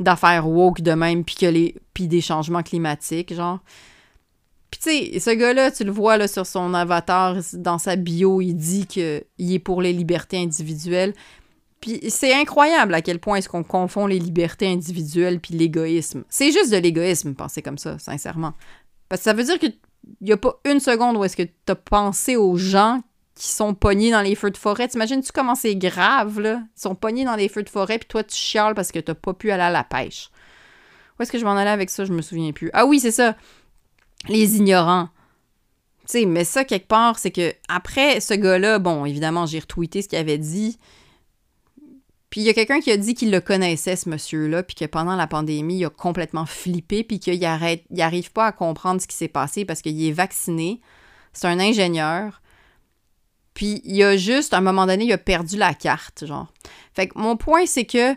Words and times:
d'affaires 0.00 0.48
woke 0.48 0.82
de 0.82 0.92
même, 0.92 1.24
puis 1.24 2.08
des 2.08 2.20
changements 2.20 2.64
climatiques, 2.64 3.32
genre. 3.32 3.60
Puis 4.70 4.80
tu 4.80 4.90
sais, 4.90 5.18
ce 5.18 5.30
gars-là, 5.30 5.70
tu 5.70 5.84
le 5.84 5.90
vois 5.90 6.28
sur 6.28 6.46
son 6.46 6.74
avatar, 6.74 7.36
dans 7.54 7.78
sa 7.78 7.96
bio, 7.96 8.40
il 8.40 8.54
dit 8.54 8.86
qu'il 8.86 9.24
est 9.38 9.58
pour 9.58 9.80
les 9.80 9.92
libertés 9.92 10.38
individuelles. 10.38 11.14
Puis 11.80 12.00
c'est 12.10 12.34
incroyable 12.34 12.92
à 12.94 13.02
quel 13.02 13.18
point 13.18 13.36
est-ce 13.36 13.48
qu'on 13.48 13.62
confond 13.62 14.06
les 14.06 14.18
libertés 14.18 14.66
individuelles 14.66 15.40
puis 15.40 15.54
l'égoïsme. 15.54 16.24
C'est 16.28 16.52
juste 16.52 16.72
de 16.72 16.76
l'égoïsme, 16.76 17.34
penser 17.34 17.62
comme 17.62 17.78
ça, 17.78 17.98
sincèrement. 17.98 18.52
Parce 19.08 19.20
que 19.20 19.24
ça 19.24 19.32
veut 19.32 19.44
dire 19.44 19.58
qu'il 19.58 19.74
n'y 20.20 20.32
a 20.32 20.36
pas 20.36 20.60
une 20.64 20.80
seconde 20.80 21.16
où 21.16 21.24
est-ce 21.24 21.36
que 21.36 21.44
tu 21.44 21.52
as 21.68 21.76
pensé 21.76 22.36
aux 22.36 22.56
gens 22.56 23.00
qui 23.34 23.46
sont 23.46 23.72
pognés 23.72 24.10
dans 24.10 24.20
les 24.20 24.34
feux 24.34 24.50
de 24.50 24.56
forêt. 24.56 24.88
T'imagines-tu 24.88 25.30
comment 25.32 25.54
c'est 25.54 25.76
grave, 25.76 26.40
là? 26.40 26.60
Ils 26.76 26.80
sont 26.80 26.96
pognés 26.96 27.24
dans 27.24 27.36
les 27.36 27.48
feux 27.48 27.62
de 27.62 27.68
forêt, 27.68 27.98
puis 27.98 28.08
toi, 28.08 28.24
tu 28.24 28.34
chiales 28.34 28.74
parce 28.74 28.90
que 28.90 28.98
t'as 28.98 29.14
pas 29.14 29.32
pu 29.32 29.52
aller 29.52 29.62
à 29.62 29.70
la 29.70 29.84
pêche. 29.84 30.30
Où 31.18 31.22
est-ce 31.22 31.30
que 31.30 31.38
je 31.38 31.44
m'en 31.44 31.56
allais 31.56 31.70
avec 31.70 31.88
ça? 31.88 32.04
Je 32.04 32.12
me 32.12 32.20
souviens 32.20 32.50
plus. 32.50 32.70
Ah 32.72 32.84
oui, 32.84 32.98
c'est 32.98 33.12
ça 33.12 33.36
les 34.26 34.56
ignorants. 34.56 35.08
Tu 36.00 36.20
sais, 36.20 36.26
mais 36.26 36.44
ça, 36.44 36.64
quelque 36.64 36.88
part, 36.88 37.18
c'est 37.18 37.30
que 37.30 37.52
après 37.68 38.20
ce 38.20 38.34
gars-là, 38.34 38.78
bon, 38.78 39.04
évidemment, 39.04 39.46
j'ai 39.46 39.60
retweeté 39.60 40.02
ce 40.02 40.08
qu'il 40.08 40.18
avait 40.18 40.38
dit. 40.38 40.78
Puis 42.30 42.42
il 42.42 42.44
y 42.44 42.50
a 42.50 42.54
quelqu'un 42.54 42.80
qui 42.80 42.90
a 42.90 42.96
dit 42.96 43.14
qu'il 43.14 43.30
le 43.30 43.40
connaissait, 43.40 43.96
ce 43.96 44.08
monsieur-là, 44.08 44.62
puis 44.62 44.74
que 44.74 44.84
pendant 44.84 45.16
la 45.16 45.26
pandémie, 45.26 45.78
il 45.78 45.84
a 45.84 45.90
complètement 45.90 46.46
flippé, 46.46 47.04
puis 47.04 47.20
qu'il 47.20 47.42
arrête, 47.44 47.84
il 47.90 48.00
arrive 48.02 48.32
pas 48.32 48.46
à 48.46 48.52
comprendre 48.52 49.00
ce 49.00 49.06
qui 49.06 49.16
s'est 49.16 49.28
passé 49.28 49.64
parce 49.64 49.80
qu'il 49.80 50.02
est 50.02 50.12
vacciné. 50.12 50.80
C'est 51.32 51.46
un 51.46 51.60
ingénieur. 51.60 52.42
Puis 53.54 53.80
il 53.84 54.02
a 54.02 54.16
juste, 54.16 54.54
à 54.54 54.58
un 54.58 54.62
moment 54.62 54.86
donné, 54.86 55.04
il 55.04 55.12
a 55.12 55.18
perdu 55.18 55.56
la 55.56 55.74
carte, 55.74 56.26
genre. 56.26 56.52
Fait 56.94 57.08
que 57.08 57.18
mon 57.18 57.36
point, 57.36 57.66
c'est 57.66 57.86
que 57.86 58.14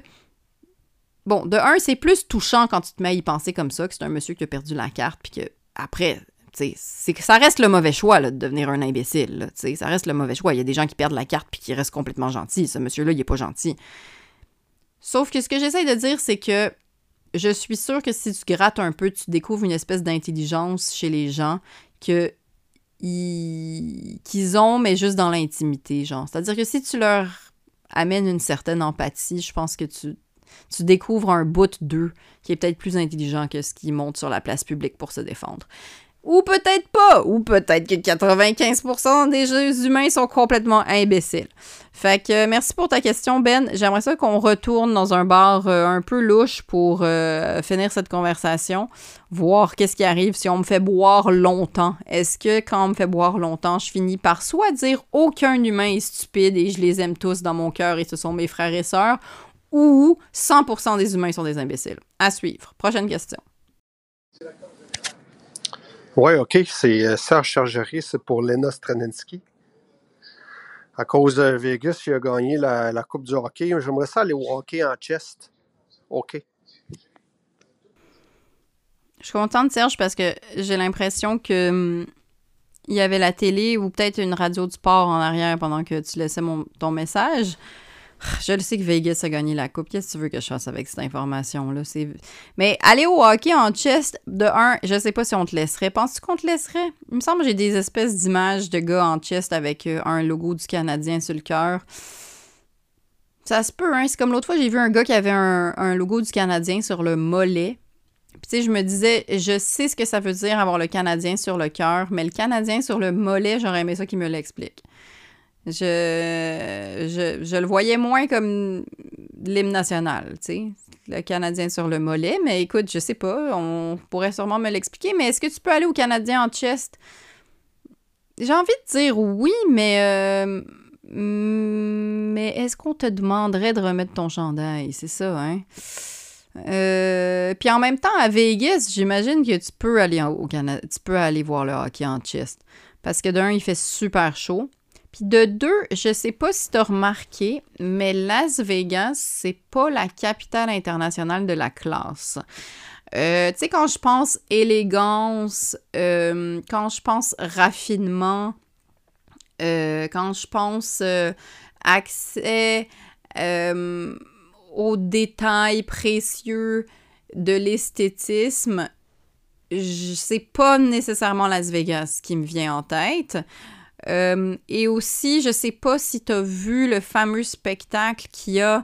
Bon, 1.26 1.46
de 1.46 1.58
un, 1.58 1.78
c'est 1.78 1.96
plus 1.96 2.28
touchant 2.28 2.68
quand 2.68 2.82
tu 2.82 2.94
te 2.94 3.04
mets 3.04 3.10
à 3.10 3.14
y 3.14 3.22
penser 3.22 3.54
comme 3.54 3.72
ça, 3.72 3.88
que 3.88 3.94
c'est 3.94 4.04
un 4.04 4.10
monsieur 4.10 4.34
qui 4.34 4.44
a 4.44 4.48
perdu 4.48 4.74
la 4.74 4.90
carte, 4.90 5.20
puis 5.22 5.32
que 5.32 5.52
après, 5.76 6.22
c'est 6.54 7.14
que 7.14 7.24
ça 7.24 7.38
reste 7.38 7.60
le 7.60 7.70
mauvais 7.70 7.92
choix 7.92 8.20
de 8.22 8.30
devenir 8.30 8.70
un 8.70 8.82
imbécile. 8.82 9.50
ça 9.56 9.88
reste 9.88 10.06
le 10.06 10.14
mauvais 10.14 10.36
choix. 10.36 10.54
Il 10.54 10.58
y 10.58 10.62
a 10.62 10.66
des 10.66 10.74
gens 10.74 10.88
qui 10.88 10.96
perdent 10.96 11.14
la 11.14 11.26
carte 11.26 11.48
puis 11.50 11.62
qui 11.62 11.74
restent 11.74 11.92
complètement 11.92 12.30
gentils. 12.30 12.68
Ce 12.68 12.78
monsieur-là, 12.78 13.12
il 13.12 13.18
n'est 13.18 13.24
pas 13.24 13.36
gentil. 13.36 13.76
Sauf 15.00 15.32
que 15.32 15.42
ce 15.42 15.50
que 15.50 15.60
j'essaie 15.60 15.86
de 15.86 15.96
dire, 16.00 16.20
c'est 16.20 16.38
que 16.38 16.72
je 17.34 17.50
suis 17.50 17.78
sûre 17.78 18.04
que 18.04 18.12
si 18.12 18.34
tu 18.34 18.44
grattes 18.46 18.80
un 18.80 18.92
peu, 18.92 19.12
tu 19.12 19.30
découvres 19.30 19.64
une 19.64 19.72
espèce 19.72 20.04
d'intelligence 20.04 20.94
chez 20.94 21.10
les 21.10 21.30
gens 21.30 21.60
que 22.00 22.34
qu'ils 23.02 24.58
ont, 24.60 24.78
mais 24.78 24.96
juste 24.96 25.16
dans 25.16 25.32
l'intimité, 25.32 26.06
genre. 26.06 26.28
C'est-à-dire 26.30 26.56
que 26.56 26.64
si 26.64 26.84
tu 26.84 27.00
leur 27.00 27.28
amènes 27.90 28.28
une 28.28 28.40
certaine 28.40 28.84
empathie, 28.84 29.42
je 29.42 29.52
pense 29.54 29.76
que 29.76 29.86
tu, 29.86 30.18
tu 30.76 30.84
découvres 30.84 31.32
un 31.32 31.46
bout 31.46 31.78
d'eux 31.82 32.12
qui 32.44 32.52
est 32.52 32.56
peut-être 32.56 32.78
plus 32.78 32.98
intelligent 32.98 33.48
que 33.48 33.62
ce 33.62 33.74
qui 33.74 33.92
monte 33.92 34.18
sur 34.18 34.30
la 34.30 34.42
place 34.42 34.64
publique 34.64 34.98
pour 34.98 35.12
se 35.12 35.22
défendre. 35.22 35.68
Ou 36.24 36.44
peut-être 36.44 36.88
pas, 36.90 37.24
ou 37.24 37.40
peut-être 37.40 37.88
que 37.88 37.96
95% 37.96 39.30
des 39.32 39.86
humains 39.88 40.10
sont 40.12 40.28
complètement 40.28 40.84
imbéciles. 40.88 41.48
Fait 41.94 42.24
que 42.24 42.46
merci 42.46 42.76
pour 42.76 42.88
ta 42.88 43.02
question, 43.02 43.40
Ben. 43.40 43.70
J'aimerais 43.74 44.02
ça 44.02 44.16
qu'on 44.16 44.38
retourne 44.40 44.94
dans 44.94 45.16
un 45.16 45.26
bar 45.26 45.68
euh, 45.68 45.88
un 45.88 46.02
peu 46.02 46.22
louche 46.22 46.62
pour 46.62 47.02
euh, 47.02 47.64
finir 47.64 47.92
cette 47.92 48.08
conversation, 48.08 48.88
voir 49.32 49.76
qu'est-ce 49.76 49.96
qui 49.96 50.04
arrive 50.04 50.36
si 50.36 50.48
on 50.48 50.60
me 50.60 50.64
fait 50.64 50.80
boire 50.80 51.32
longtemps. 51.32 51.96
Est-ce 52.08 52.38
que 52.38 52.60
quand 52.60 52.86
on 52.86 52.88
me 52.90 52.94
fait 52.94 53.08
boire 53.08 53.40
longtemps, 53.40 53.80
je 53.80 53.90
finis 53.90 54.18
par 54.18 54.44
soit 54.44 54.72
dire 54.72 55.04
aucun 55.12 55.62
humain 55.64 55.96
est 55.96 56.00
stupide 56.00 56.56
et 56.56 56.70
je 56.70 56.80
les 56.80 57.02
aime 57.02 57.18
tous 57.18 57.42
dans 57.42 57.56
mon 57.56 57.72
cœur 57.72 57.98
et 57.98 58.04
ce 58.04 58.16
sont 58.16 58.32
mes 58.32 58.48
frères 58.48 58.74
et 58.74 58.84
sœurs, 58.84 59.18
ou 59.72 60.18
100% 60.34 60.98
des 60.98 61.16
humains 61.16 61.32
sont 61.32 61.44
des 61.44 61.58
imbéciles. 61.58 62.00
À 62.20 62.32
suivre. 62.32 62.74
Prochaine 62.78 63.08
question. 63.08 63.40
Oui, 66.18 66.36
OK. 66.36 66.58
C'est 66.66 67.06
euh, 67.06 67.16
Serge 67.16 67.50
Chargerie, 67.50 68.02
c'est 68.02 68.20
pour 68.20 68.42
Lena 68.42 68.70
Stranensky. 68.72 69.42
À 70.98 71.06
cause 71.06 71.36
de 71.36 71.56
Vegas, 71.56 72.04
il 72.06 72.14
a 72.14 72.20
gagné 72.20 72.58
la, 72.58 73.04
Coupe 73.08 73.24
du 73.24 73.34
hockey. 73.34 73.72
J'aimerais 73.80 74.08
ça 74.08 74.22
aller 74.22 74.34
au 74.34 74.46
hockey 74.50 74.84
en 74.84 74.94
chest. 74.96 75.52
OK. 76.10 76.44
Je 79.22 79.26
suis 79.26 79.34
contente, 79.34 79.72
Serge, 79.72 79.98
parce 79.98 80.16
que 80.16 80.34
j'ai 80.58 80.78
l'impression 80.78 81.38
que 81.38 81.70
hum, 81.70 82.06
il 82.88 82.96
y 82.96 83.02
avait 83.02 83.20
la 83.20 83.32
télé 83.32 83.78
ou 83.78 83.90
peut-être 83.90 84.18
une 84.18 84.34
radio 84.34 84.66
du 84.66 84.74
sport 84.74 85.08
en 85.08 85.20
arrière 85.20 85.58
pendant 85.58 85.84
que 85.84 86.00
tu 86.02 86.20
laissais 86.20 86.42
mon, 86.42 86.66
ton 86.80 86.92
message. 86.92 87.58
Je 88.42 88.54
le 88.54 88.60
sais 88.60 88.78
que 88.78 88.84
Vegas 88.84 89.22
a 89.24 89.30
gagné 89.30 89.56
la 89.56 89.68
coupe. 89.68 89.90
Qu'est-ce 89.90 90.08
que 90.08 90.12
tu 90.14 90.18
veux 90.20 90.30
que 90.30 90.40
je 90.40 90.48
fasse 90.48 90.68
avec 90.68 90.88
cette 90.88 91.00
information-là? 91.00 91.82
Mais 92.58 92.78
aller 92.84 93.06
au 93.06 93.24
hockey 93.24 93.54
en 93.54 93.72
chest, 93.72 94.20
de 94.28 94.46
un, 94.46 94.78
je 94.84 95.00
sais 95.00 95.12
pas 95.12 95.24
si 95.24 95.34
on 95.36 95.46
te 95.46 95.56
laisserait. 95.56 95.90
Penses-tu 95.90 96.22
qu'on 96.22 96.36
te 96.36 96.46
laisserait? 96.46 96.92
Il 97.10 97.16
me 97.16 97.22
semble 97.22 97.42
que 97.42 97.48
j'ai 97.48 97.54
des 97.54 97.76
espèces 97.76 98.16
d'images 98.16 98.70
de 98.70 98.80
gars 98.80 99.06
en 99.06 99.18
chest 99.18 99.54
avec 99.54 99.88
euh, 99.88 100.02
un 100.06 100.24
logo 100.24 100.54
du 100.54 100.68
Canadien 100.68 101.20
sur 101.20 101.34
le 101.34 101.42
cœur. 101.42 101.82
Ça 103.46 103.64
se 103.64 103.72
peut, 103.72 103.94
hein? 103.94 104.06
C'est 104.08 104.18
comme 104.18 104.32
l'autre 104.32 104.46
fois, 104.46 104.58
j'ai 104.58 104.70
vu 104.70 104.78
un 104.78 104.90
gars 104.90 105.04
qui 105.04 105.14
avait 105.14 105.32
un, 105.32 105.74
un 105.76 105.96
logo 105.96 106.22
du 106.22 106.32
Canadien 106.32 106.82
sur 106.82 107.02
le 107.02 107.16
mollet. 107.16 107.80
Puis, 108.34 108.42
tu 108.44 108.58
sais, 108.58 108.62
je 108.64 108.72
me 108.72 108.82
disais, 108.82 109.26
je 109.30 109.58
sais 109.60 109.88
ce 109.88 109.96
que 109.96 110.06
ça 110.06 110.20
veut 110.20 110.34
dire 110.34 110.60
avoir 110.60 110.78
le 110.78 110.88
Canadien 110.88 111.38
sur 111.38 111.58
le 111.58 111.70
cœur, 111.70 112.08
mais 112.12 112.24
le 112.24 112.30
Canadien 112.30 112.82
sur 112.82 113.00
le 113.00 113.12
mollet, 113.12 113.60
j'aurais 113.60 113.82
aimé 113.82 113.96
ça 113.96 114.06
qu'il 114.06 114.20
me 114.20 114.28
l'explique. 114.28 114.84
Je, 115.68 117.38
je, 117.44 117.58
le 117.58 117.68
voyais 117.68 117.98
moins 117.98 118.26
comme 118.26 118.84
l'hymne 119.44 119.72
national, 119.72 120.34
tu 120.34 120.38
sais, 120.42 120.68
le 121.08 121.22
Canadien 121.22 121.70
sur 121.70 121.88
le 121.88 122.00
mollet, 122.00 122.38
mais 122.44 122.62
écoute, 122.62 122.90
je 122.92 122.98
sais 122.98 123.14
pas, 123.14 123.56
on 123.56 124.00
pourrait 124.10 124.32
sûrement 124.32 124.58
me 124.58 124.70
l'expliquer, 124.70 125.14
mais 125.18 125.28
est-ce 125.28 125.40
que 125.40 125.54
tu 125.54 125.60
peux 125.60 125.72
aller 125.72 125.86
au 125.86 125.94
Canadien 125.94 126.44
en 126.44 126.50
chest? 126.50 126.98
J'ai 128.40 128.54
envie 128.54 128.74
de 128.88 129.00
dire 129.00 129.18
oui, 129.20 129.54
mais... 129.70 130.00
Euh, 130.02 130.62
mais 131.14 132.50
est-ce 132.58 132.78
qu'on 132.78 132.94
te 132.94 133.06
demanderait 133.06 133.74
de 133.74 133.82
remettre 133.82 134.14
ton 134.14 134.30
chandail? 134.30 134.94
C'est 134.94 135.10
ça, 135.10 135.38
hein? 135.38 135.62
Euh, 136.68 137.54
puis 137.60 137.70
en 137.70 137.80
même 137.80 137.98
temps, 137.98 138.10
à 138.20 138.28
Vegas, 138.28 138.90
j'imagine 138.94 139.46
que 139.46 139.58
tu 139.58 139.72
peux 139.78 140.02
aller 140.02 140.22
au 140.22 140.48
Canada, 140.48 140.82
tu 140.82 141.00
peux 141.00 141.18
aller 141.18 141.44
voir 141.44 141.66
le 141.66 141.74
hockey 141.74 142.06
en 142.06 142.20
chest. 142.20 142.62
Parce 143.02 143.22
que 143.22 143.30
d'un, 143.30 143.52
il 143.52 143.62
fait 143.62 143.76
super 143.76 144.36
chaud. 144.36 144.70
Puis 145.12 145.26
de 145.26 145.46
deux, 145.46 145.84
je 145.92 146.14
sais 146.14 146.32
pas 146.32 146.54
si 146.54 146.70
tu 146.72 146.78
as 146.78 146.84
remarqué, 146.84 147.64
mais 147.80 148.14
Las 148.14 148.60
Vegas, 148.60 149.16
c'est 149.16 149.58
pas 149.70 149.90
la 149.90 150.08
capitale 150.08 150.70
internationale 150.70 151.46
de 151.46 151.54
la 151.54 151.70
classe. 151.70 152.40
Euh, 153.14 153.52
tu 153.52 153.58
sais, 153.58 153.70
quand 153.70 153.88
je 153.88 154.00
pense 154.00 154.40
élégance, 154.50 155.78
euh, 155.96 156.62
quand 156.70 156.88
je 156.88 157.02
pense 157.02 157.36
raffinement, 157.40 158.54
euh, 159.62 160.08
quand 160.08 160.34
je 160.34 160.48
pense 160.48 161.04
accès 161.84 162.88
aux 164.74 164.98
détails 164.98 165.84
précieux 165.84 166.86
de 167.36 167.54
l'esthétisme, 167.54 168.90
c'est 169.72 170.52
pas 170.54 170.78
nécessairement 170.78 171.48
Las 171.48 171.70
Vegas 171.70 172.20
qui 172.24 172.36
me 172.38 172.46
vient 172.46 172.76
en 172.76 172.84
tête. 172.84 173.38
Euh, 174.08 174.58
et 174.68 174.88
aussi, 174.88 175.42
je 175.42 175.52
sais 175.52 175.72
pas 175.72 176.00
si 176.00 176.24
tu 176.24 176.32
as 176.32 176.42
vu 176.42 176.90
le 176.90 177.00
fameux 177.00 177.44
spectacle 177.44 178.28
qu'il 178.32 178.54
y 178.54 178.62
a 178.62 178.84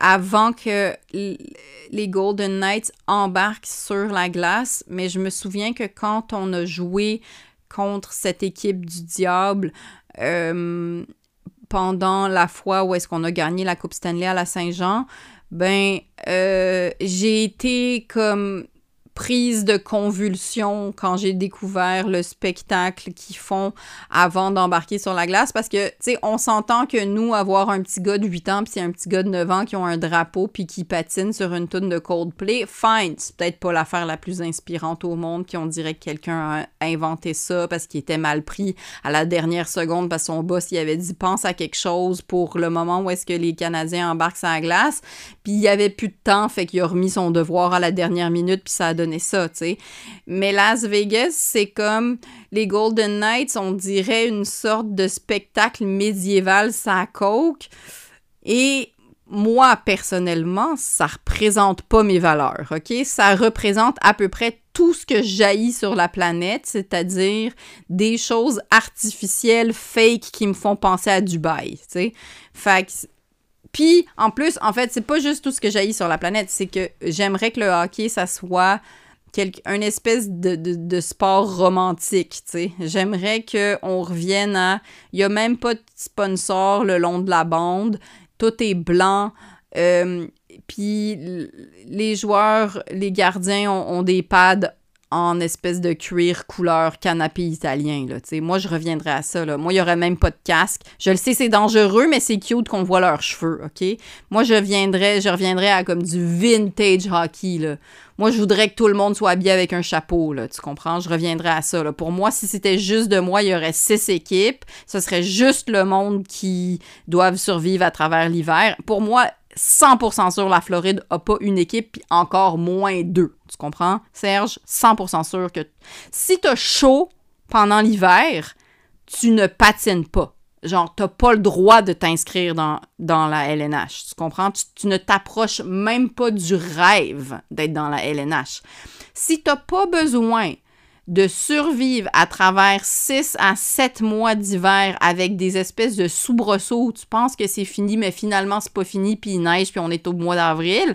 avant 0.00 0.52
que 0.52 0.94
les 1.12 2.08
Golden 2.08 2.60
Knights 2.60 2.92
embarquent 3.06 3.66
sur 3.66 4.06
la 4.06 4.28
glace, 4.28 4.84
mais 4.88 5.08
je 5.08 5.18
me 5.18 5.30
souviens 5.30 5.72
que 5.72 5.84
quand 5.84 6.32
on 6.32 6.52
a 6.52 6.64
joué 6.64 7.20
contre 7.68 8.12
cette 8.12 8.42
équipe 8.42 8.86
du 8.86 9.02
diable 9.02 9.72
euh, 10.20 11.04
pendant 11.68 12.28
la 12.28 12.48
fois 12.48 12.84
où 12.84 12.94
est-ce 12.94 13.08
qu'on 13.08 13.24
a 13.24 13.30
gagné 13.30 13.64
la 13.64 13.76
Coupe 13.76 13.92
Stanley 13.92 14.26
à 14.26 14.34
la 14.34 14.46
Saint-Jean, 14.46 15.06
ben, 15.50 15.98
euh, 16.28 16.90
j'ai 17.00 17.44
été 17.44 18.06
comme 18.08 18.66
prise 19.18 19.64
de 19.64 19.76
convulsion 19.76 20.92
quand 20.94 21.16
j'ai 21.16 21.32
découvert 21.32 22.06
le 22.06 22.22
spectacle 22.22 23.12
qu'ils 23.12 23.36
font 23.36 23.72
avant 24.12 24.52
d'embarquer 24.52 25.00
sur 25.00 25.12
la 25.12 25.26
glace. 25.26 25.50
Parce 25.50 25.68
que, 25.68 25.88
tu 25.88 25.94
sais, 25.98 26.18
on 26.22 26.38
s'entend 26.38 26.86
que 26.86 27.04
nous, 27.04 27.34
avoir 27.34 27.68
un 27.68 27.82
petit 27.82 28.00
gars 28.00 28.18
de 28.18 28.28
8 28.28 28.48
ans 28.48 28.62
puis 28.62 28.80
un 28.80 28.92
petit 28.92 29.08
gars 29.08 29.24
de 29.24 29.28
9 29.28 29.50
ans 29.50 29.64
qui 29.64 29.74
ont 29.74 29.84
un 29.84 29.98
drapeau 29.98 30.46
puis 30.46 30.68
qui 30.68 30.84
patinent 30.84 31.32
sur 31.32 31.52
une 31.52 31.66
toune 31.66 31.88
de 31.88 31.98
Coldplay, 31.98 32.64
fine, 32.68 33.16
c'est 33.18 33.34
peut-être 33.34 33.58
pas 33.58 33.72
l'affaire 33.72 34.06
la 34.06 34.16
plus 34.16 34.40
inspirante 34.40 35.02
au 35.02 35.16
monde 35.16 35.46
qui 35.46 35.56
on 35.56 35.66
dirait 35.66 35.94
que 35.94 36.04
quelqu'un 36.04 36.60
a 36.60 36.66
inventé 36.86 37.34
ça 37.34 37.66
parce 37.66 37.88
qu'il 37.88 37.98
était 37.98 38.18
mal 38.18 38.44
pris 38.44 38.76
à 39.02 39.10
la 39.10 39.24
dernière 39.26 39.66
seconde 39.66 40.08
parce 40.08 40.22
que 40.22 40.26
son 40.26 40.44
boss 40.44 40.70
il 40.70 40.78
avait 40.78 40.96
dit 40.96 41.14
pense 41.14 41.44
à 41.44 41.54
quelque 41.54 41.76
chose 41.76 42.22
pour 42.22 42.56
le 42.56 42.70
moment 42.70 43.00
où 43.00 43.10
est-ce 43.10 43.26
que 43.26 43.32
les 43.32 43.56
Canadiens 43.56 44.12
embarquent 44.12 44.36
sur 44.36 44.46
la 44.46 44.60
glace. 44.60 45.00
Puis 45.42 45.54
il 45.54 45.60
y 45.60 45.66
avait 45.66 45.90
plus 45.90 46.08
de 46.08 46.16
temps 46.22 46.48
fait 46.48 46.66
qu'il 46.66 46.80
a 46.82 46.86
remis 46.86 47.10
son 47.10 47.32
devoir 47.32 47.74
à 47.74 47.80
la 47.80 47.90
dernière 47.90 48.30
minute 48.30 48.62
puis 48.62 48.72
ça 48.72 48.86
a 48.86 48.94
donné 48.94 49.07
ça, 49.18 49.48
tu 49.48 49.56
sais. 49.56 49.78
Mais 50.26 50.52
Las 50.52 50.84
Vegas, 50.84 51.30
c'est 51.32 51.68
comme 51.68 52.18
les 52.52 52.66
Golden 52.66 53.18
Knights, 53.20 53.56
on 53.56 53.72
dirait 53.72 54.28
une 54.28 54.44
sorte 54.44 54.94
de 54.94 55.08
spectacle 55.08 55.84
médiéval 55.84 56.72
ça 56.72 57.06
coke. 57.10 57.68
Et 58.44 58.92
moi, 59.30 59.76
personnellement, 59.84 60.74
ça 60.76 61.06
représente 61.06 61.82
pas 61.82 62.02
mes 62.02 62.18
valeurs, 62.18 62.66
OK? 62.70 62.94
Ça 63.04 63.34
représente 63.34 63.96
à 64.00 64.14
peu 64.14 64.28
près 64.28 64.60
tout 64.72 64.94
ce 64.94 65.04
que 65.04 65.22
jaillit 65.22 65.72
sur 65.72 65.94
la 65.94 66.08
planète, 66.08 66.62
c'est-à-dire 66.64 67.52
des 67.90 68.16
choses 68.16 68.60
artificielles, 68.70 69.72
fake, 69.72 70.30
qui 70.32 70.46
me 70.46 70.54
font 70.54 70.76
penser 70.76 71.10
à 71.10 71.20
Dubaï, 71.20 71.72
tu 71.78 71.84
sais. 71.88 72.12
Fait 72.54 72.86
que 72.86 72.92
puis, 73.72 74.06
en 74.16 74.30
plus, 74.30 74.58
en 74.62 74.72
fait, 74.72 74.92
c'est 74.92 75.06
pas 75.06 75.20
juste 75.20 75.44
tout 75.44 75.50
ce 75.50 75.60
que 75.60 75.70
jaillit 75.70 75.92
sur 75.92 76.08
la 76.08 76.18
planète, 76.18 76.50
c'est 76.50 76.66
que 76.66 76.88
j'aimerais 77.02 77.50
que 77.50 77.60
le 77.60 77.68
hockey, 77.68 78.08
ça 78.08 78.26
soit 78.26 78.80
quelque, 79.32 79.60
un 79.66 79.80
espèce 79.80 80.28
de, 80.28 81.00
sport 81.00 81.56
romantique, 81.56 82.40
tu 82.44 82.50
sais. 82.50 82.72
J'aimerais 82.80 83.44
qu'on 83.44 84.02
revienne 84.02 84.56
à... 84.56 84.80
Il 85.12 85.20
y 85.20 85.22
a 85.22 85.28
même 85.28 85.56
pas 85.56 85.74
de 85.74 85.82
sponsor 85.94 86.84
le 86.84 86.98
long 86.98 87.18
de 87.18 87.30
la 87.30 87.44
bande. 87.44 88.00
Tout 88.38 88.54
est 88.62 88.74
blanc. 88.74 89.32
Euh, 89.76 90.26
puis 90.66 91.16
les 91.86 92.16
joueurs, 92.16 92.82
les 92.90 93.12
gardiens 93.12 93.70
ont 93.70 94.02
des 94.02 94.22
pads 94.22 94.72
en 95.10 95.40
espèce 95.40 95.80
de 95.80 95.92
cuir 95.92 96.46
couleur 96.46 96.98
canapé 96.98 97.42
italien. 97.42 98.06
Là, 98.08 98.16
moi, 98.40 98.58
je 98.58 98.68
reviendrai 98.68 99.10
à 99.10 99.22
ça. 99.22 99.44
Moi, 99.56 99.72
il 99.72 99.76
n'y 99.76 99.80
aurait 99.80 99.96
même 99.96 100.16
pas 100.16 100.30
de 100.30 100.36
casque. 100.44 100.82
Je 100.98 101.10
le 101.10 101.16
sais, 101.16 101.34
c'est 101.34 101.48
dangereux, 101.48 102.06
mais 102.08 102.20
c'est 102.20 102.38
cute 102.38 102.68
qu'on 102.68 102.82
voit 102.82 103.00
leurs 103.00 103.22
cheveux, 103.22 103.60
OK? 103.64 103.96
Moi, 104.30 104.42
je 104.42 104.54
viendrais, 104.54 105.20
je 105.20 105.28
reviendrais 105.28 105.70
à 105.70 105.84
comme 105.84 106.02
du 106.02 106.24
vintage 106.24 107.06
hockey. 107.10 107.78
Moi, 108.18 108.30
je 108.30 108.38
voudrais 108.38 108.68
que 108.68 108.74
tout 108.74 108.88
le 108.88 108.94
monde 108.94 109.14
soit 109.14 109.30
habillé 109.30 109.52
avec 109.52 109.72
un 109.72 109.80
chapeau, 109.80 110.32
là, 110.32 110.48
tu 110.48 110.60
comprends? 110.60 111.00
Je 111.00 111.08
reviendrai 111.08 111.50
à 111.50 111.62
ça. 111.62 111.92
Pour 111.92 112.10
moi, 112.10 112.30
si 112.30 112.46
c'était 112.46 112.76
juste 112.76 113.08
de 113.08 113.20
moi, 113.20 113.42
il 113.42 113.50
y 113.50 113.54
aurait 113.54 113.72
six 113.72 114.08
équipes. 114.08 114.64
Ce 114.86 115.00
serait 115.00 115.22
juste 115.22 115.70
le 115.70 115.84
monde 115.84 116.26
qui 116.26 116.80
doivent 117.06 117.36
survivre 117.36 117.84
à 117.84 117.90
travers 117.90 118.28
l'hiver. 118.28 118.76
Pour 118.86 119.00
moi, 119.00 119.30
100% 119.58 120.30
sûr 120.30 120.48
la 120.48 120.60
Floride 120.60 121.04
a 121.10 121.18
pas 121.18 121.36
une 121.40 121.58
équipe, 121.58 121.92
puis 121.92 122.02
encore 122.10 122.58
moins 122.58 123.02
deux. 123.02 123.36
Tu 123.48 123.56
comprends, 123.56 124.00
Serge? 124.12 124.58
100% 124.66 125.24
sûr 125.24 125.52
que 125.52 125.66
si 126.12 126.38
t'as 126.38 126.54
chaud 126.54 127.08
pendant 127.48 127.80
l'hiver, 127.80 128.54
tu 129.06 129.30
ne 129.30 129.46
patines 129.46 130.06
pas. 130.06 130.34
Genre, 130.62 130.92
t'as 130.94 131.08
pas 131.08 131.32
le 131.32 131.38
droit 131.38 131.82
de 131.82 131.92
t'inscrire 131.92 132.54
dans, 132.54 132.80
dans 132.98 133.26
la 133.26 133.48
LNH. 133.48 134.06
Tu 134.08 134.14
comprends? 134.16 134.50
Tu, 134.50 134.64
tu 134.74 134.86
ne 134.86 134.96
t'approches 134.96 135.60
même 135.60 136.10
pas 136.10 136.30
du 136.30 136.54
rêve 136.54 137.40
d'être 137.50 137.72
dans 137.72 137.88
la 137.88 138.04
LNH. 138.04 138.62
Si 139.14 139.42
t'as 139.42 139.56
pas 139.56 139.86
besoin 139.86 140.54
de 141.08 141.26
survivre 141.26 142.08
à 142.12 142.26
travers 142.26 142.84
6 142.84 143.36
à 143.40 143.56
7 143.56 144.02
mois 144.02 144.34
d'hiver 144.34 144.96
avec 145.00 145.36
des 145.36 145.56
espèces 145.56 145.96
de 145.96 146.06
soubresauts 146.06 146.92
tu 146.92 147.06
penses 147.06 147.34
que 147.34 147.46
c'est 147.46 147.64
fini, 147.64 147.96
mais 147.96 148.10
finalement 148.10 148.60
c'est 148.60 148.72
pas 148.72 148.84
fini, 148.84 149.16
puis 149.16 149.32
il 149.32 149.40
neige, 149.40 149.70
puis 149.70 149.80
on 149.80 149.90
est 149.90 150.06
au 150.06 150.12
mois 150.12 150.36
d'avril, 150.36 150.94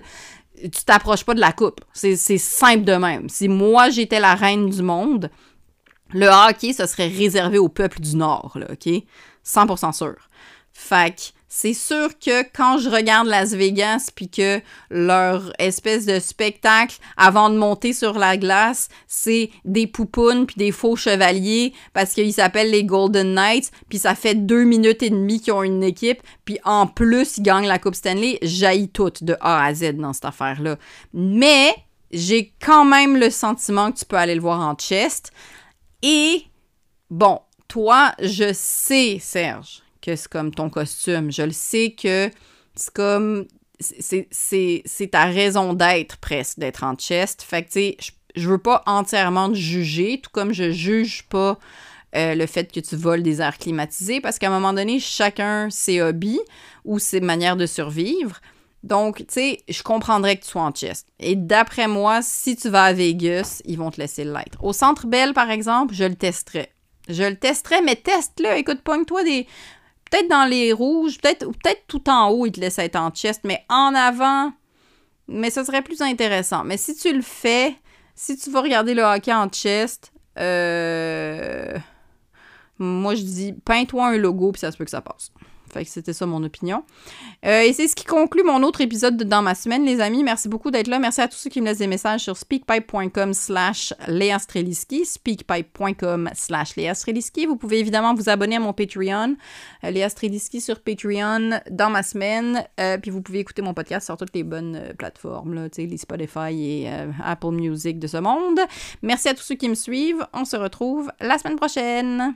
tu 0.62 0.84
t'approches 0.86 1.24
pas 1.24 1.34
de 1.34 1.40
la 1.40 1.52
coupe. 1.52 1.80
C'est 1.92 2.16
simple 2.38 2.84
de 2.84 2.94
même. 2.94 3.28
Si 3.28 3.48
moi 3.48 3.90
j'étais 3.90 4.20
la 4.20 4.36
reine 4.36 4.70
du 4.70 4.82
monde, 4.82 5.30
le 6.12 6.28
hockey, 6.28 6.72
ce 6.72 6.86
serait 6.86 7.08
réservé 7.08 7.58
au 7.58 7.68
peuple 7.68 8.00
du 8.00 8.14
Nord, 8.14 8.52
là, 8.54 8.66
OK? 8.70 8.88
100% 9.44 9.92
sûr. 9.92 10.14
Fait 10.72 11.34
c'est 11.56 11.72
sûr 11.72 12.18
que 12.18 12.42
quand 12.52 12.78
je 12.78 12.90
regarde 12.90 13.28
Las 13.28 13.52
Vegas 13.54 14.10
puis 14.12 14.28
que 14.28 14.60
leur 14.90 15.52
espèce 15.60 16.04
de 16.04 16.18
spectacle 16.18 16.96
avant 17.16 17.48
de 17.48 17.56
monter 17.56 17.92
sur 17.92 18.18
la 18.18 18.36
glace, 18.36 18.88
c'est 19.06 19.50
des 19.64 19.86
poupounes 19.86 20.46
puis 20.46 20.56
des 20.56 20.72
faux 20.72 20.96
chevaliers 20.96 21.72
parce 21.92 22.12
qu'ils 22.12 22.32
s'appellent 22.32 22.72
les 22.72 22.82
Golden 22.82 23.34
Knights 23.34 23.70
puis 23.88 23.98
ça 23.98 24.16
fait 24.16 24.34
deux 24.34 24.64
minutes 24.64 25.04
et 25.04 25.10
demie 25.10 25.40
qu'ils 25.40 25.52
ont 25.52 25.62
une 25.62 25.84
équipe 25.84 26.20
puis 26.44 26.58
en 26.64 26.88
plus 26.88 27.36
ils 27.36 27.44
gagnent 27.44 27.68
la 27.68 27.78
Coupe 27.78 27.94
Stanley, 27.94 28.40
jaillit 28.42 28.88
tout 28.88 29.12
de 29.20 29.36
A 29.40 29.64
à 29.64 29.72
Z 29.72 29.92
dans 29.92 30.12
cette 30.12 30.24
affaire-là. 30.24 30.76
Mais 31.12 31.72
j'ai 32.10 32.52
quand 32.60 32.84
même 32.84 33.16
le 33.16 33.30
sentiment 33.30 33.92
que 33.92 33.98
tu 33.98 34.06
peux 34.06 34.16
aller 34.16 34.34
le 34.34 34.40
voir 34.40 34.58
en 34.58 34.74
chest 34.74 35.30
et 36.02 36.42
bon, 37.10 37.38
toi, 37.68 38.12
je 38.20 38.52
sais, 38.52 39.18
Serge, 39.20 39.83
que 40.04 40.16
c'est 40.16 40.28
comme 40.28 40.52
ton 40.52 40.68
costume. 40.70 41.32
Je 41.32 41.42
le 41.42 41.52
sais 41.52 41.94
que 42.00 42.30
c'est 42.74 42.92
comme. 42.92 43.46
C'est 43.80 45.10
ta 45.10 45.24
raison 45.24 45.74
d'être 45.74 46.16
presque, 46.18 46.58
d'être 46.58 46.84
en 46.84 46.94
chest. 46.94 47.42
Fait 47.42 47.62
que, 47.64 47.66
tu 47.66 47.72
sais, 47.72 47.96
je, 48.36 48.48
veux 48.48 48.58
pas 48.58 48.82
entièrement 48.86 49.48
te 49.48 49.56
juger, 49.56 50.20
tout 50.22 50.30
comme 50.30 50.52
je 50.52 50.70
juge 50.70 51.24
pas 51.24 51.58
euh, 52.14 52.36
le 52.36 52.46
fait 52.46 52.72
que 52.72 52.78
tu 52.78 52.94
voles 52.94 53.22
des 53.22 53.40
airs 53.40 53.58
climatisés, 53.58 54.20
parce 54.20 54.38
qu'à 54.38 54.46
un 54.46 54.50
moment 54.50 54.72
donné, 54.72 55.00
chacun 55.00 55.68
ses 55.70 56.00
hobbies 56.00 56.40
ou 56.84 57.00
ses 57.00 57.20
manières 57.20 57.56
de 57.56 57.66
survivre. 57.66 58.40
Donc, 58.84 59.18
tu 59.18 59.24
sais, 59.28 59.60
je 59.68 59.82
comprendrais 59.82 60.36
que 60.36 60.44
tu 60.44 60.50
sois 60.50 60.62
en 60.62 60.70
chest. 60.70 61.08
Et 61.18 61.34
d'après 61.34 61.88
moi, 61.88 62.20
si 62.22 62.54
tu 62.54 62.68
vas 62.68 62.84
à 62.84 62.92
Vegas, 62.92 63.60
ils 63.64 63.78
vont 63.78 63.90
te 63.90 64.00
laisser 64.00 64.24
l'être. 64.24 64.62
Au 64.62 64.72
Centre 64.72 65.06
Bell, 65.06 65.32
par 65.32 65.50
exemple, 65.50 65.94
je 65.94 66.04
le 66.04 66.14
testerais. 66.14 66.70
Je 67.08 67.24
le 67.24 67.36
testerais, 67.36 67.82
mais 67.82 67.96
teste-le. 67.96 68.56
Écoute, 68.56 68.82
pogne-toi 68.82 69.24
des, 69.24 69.46
Peut-être 70.14 70.30
dans 70.30 70.48
les 70.48 70.72
rouges, 70.72 71.18
peut-être 71.18 71.44
peut 71.50 71.74
tout 71.88 72.08
en 72.08 72.28
haut, 72.28 72.46
il 72.46 72.52
te 72.52 72.60
laisse 72.60 72.78
être 72.78 72.94
en 72.94 73.10
chest, 73.10 73.40
mais 73.42 73.64
en 73.68 73.92
avant, 73.96 74.52
mais 75.26 75.50
ce 75.50 75.64
serait 75.64 75.82
plus 75.82 76.00
intéressant. 76.02 76.62
Mais 76.62 76.76
si 76.76 76.94
tu 76.94 77.12
le 77.12 77.20
fais, 77.20 77.74
si 78.14 78.36
tu 78.36 78.48
vas 78.50 78.60
regarder 78.60 78.94
le 78.94 79.02
hockey 79.02 79.34
en 79.34 79.48
chest, 79.48 80.12
euh, 80.38 81.76
moi 82.78 83.16
je 83.16 83.22
dis, 83.22 83.54
peins-toi 83.64 84.06
un 84.06 84.16
logo, 84.16 84.52
puis 84.52 84.60
ça 84.60 84.70
se 84.70 84.76
peut 84.76 84.84
que 84.84 84.90
ça 84.92 85.00
passe. 85.00 85.32
Fait 85.74 85.84
c'était 85.84 86.12
ça 86.12 86.24
mon 86.24 86.44
opinion. 86.44 86.84
Euh, 87.44 87.62
et 87.62 87.72
c'est 87.72 87.88
ce 87.88 87.96
qui 87.96 88.04
conclut 88.04 88.44
mon 88.44 88.62
autre 88.62 88.80
épisode 88.80 89.16
de 89.16 89.24
Dans 89.24 89.42
ma 89.42 89.56
semaine, 89.56 89.84
les 89.84 90.00
amis. 90.00 90.22
Merci 90.22 90.48
beaucoup 90.48 90.70
d'être 90.70 90.86
là. 90.86 91.00
Merci 91.00 91.20
à 91.20 91.26
tous 91.26 91.36
ceux 91.36 91.50
qui 91.50 91.60
me 91.60 91.66
laissent 91.66 91.78
des 91.78 91.88
messages 91.88 92.20
sur 92.20 92.36
speakpipe.com 92.36 93.34
slash 93.34 93.92
Léa 94.06 94.38
speakpipe.com 94.38 96.30
slash 96.32 96.76
Léa 96.76 96.92
Vous 97.48 97.56
pouvez 97.56 97.80
évidemment 97.80 98.14
vous 98.14 98.28
abonner 98.28 98.54
à 98.54 98.60
mon 98.60 98.72
Patreon, 98.72 99.34
euh, 99.82 100.08
sur 100.60 100.80
Patreon, 100.80 101.58
dans 101.70 101.90
ma 101.90 102.04
semaine. 102.04 102.64
Euh, 102.78 102.96
puis 102.98 103.10
vous 103.10 103.20
pouvez 103.20 103.40
écouter 103.40 103.62
mon 103.62 103.74
podcast 103.74 104.06
sur 104.06 104.16
toutes 104.16 104.34
les 104.34 104.44
bonnes 104.44 104.94
plateformes, 104.96 105.54
là, 105.54 105.68
les 105.76 105.96
Spotify 105.96 106.52
et 106.52 106.88
Apple 107.24 107.50
Music 107.50 107.98
de 107.98 108.06
ce 108.06 108.18
monde. 108.18 108.60
Merci 109.02 109.28
à 109.28 109.34
tous 109.34 109.42
ceux 109.42 109.56
qui 109.56 109.68
me 109.68 109.74
suivent. 109.74 110.24
On 110.32 110.44
se 110.44 110.56
retrouve 110.56 111.10
la 111.20 111.36
semaine 111.38 111.56
prochaine. 111.56 112.34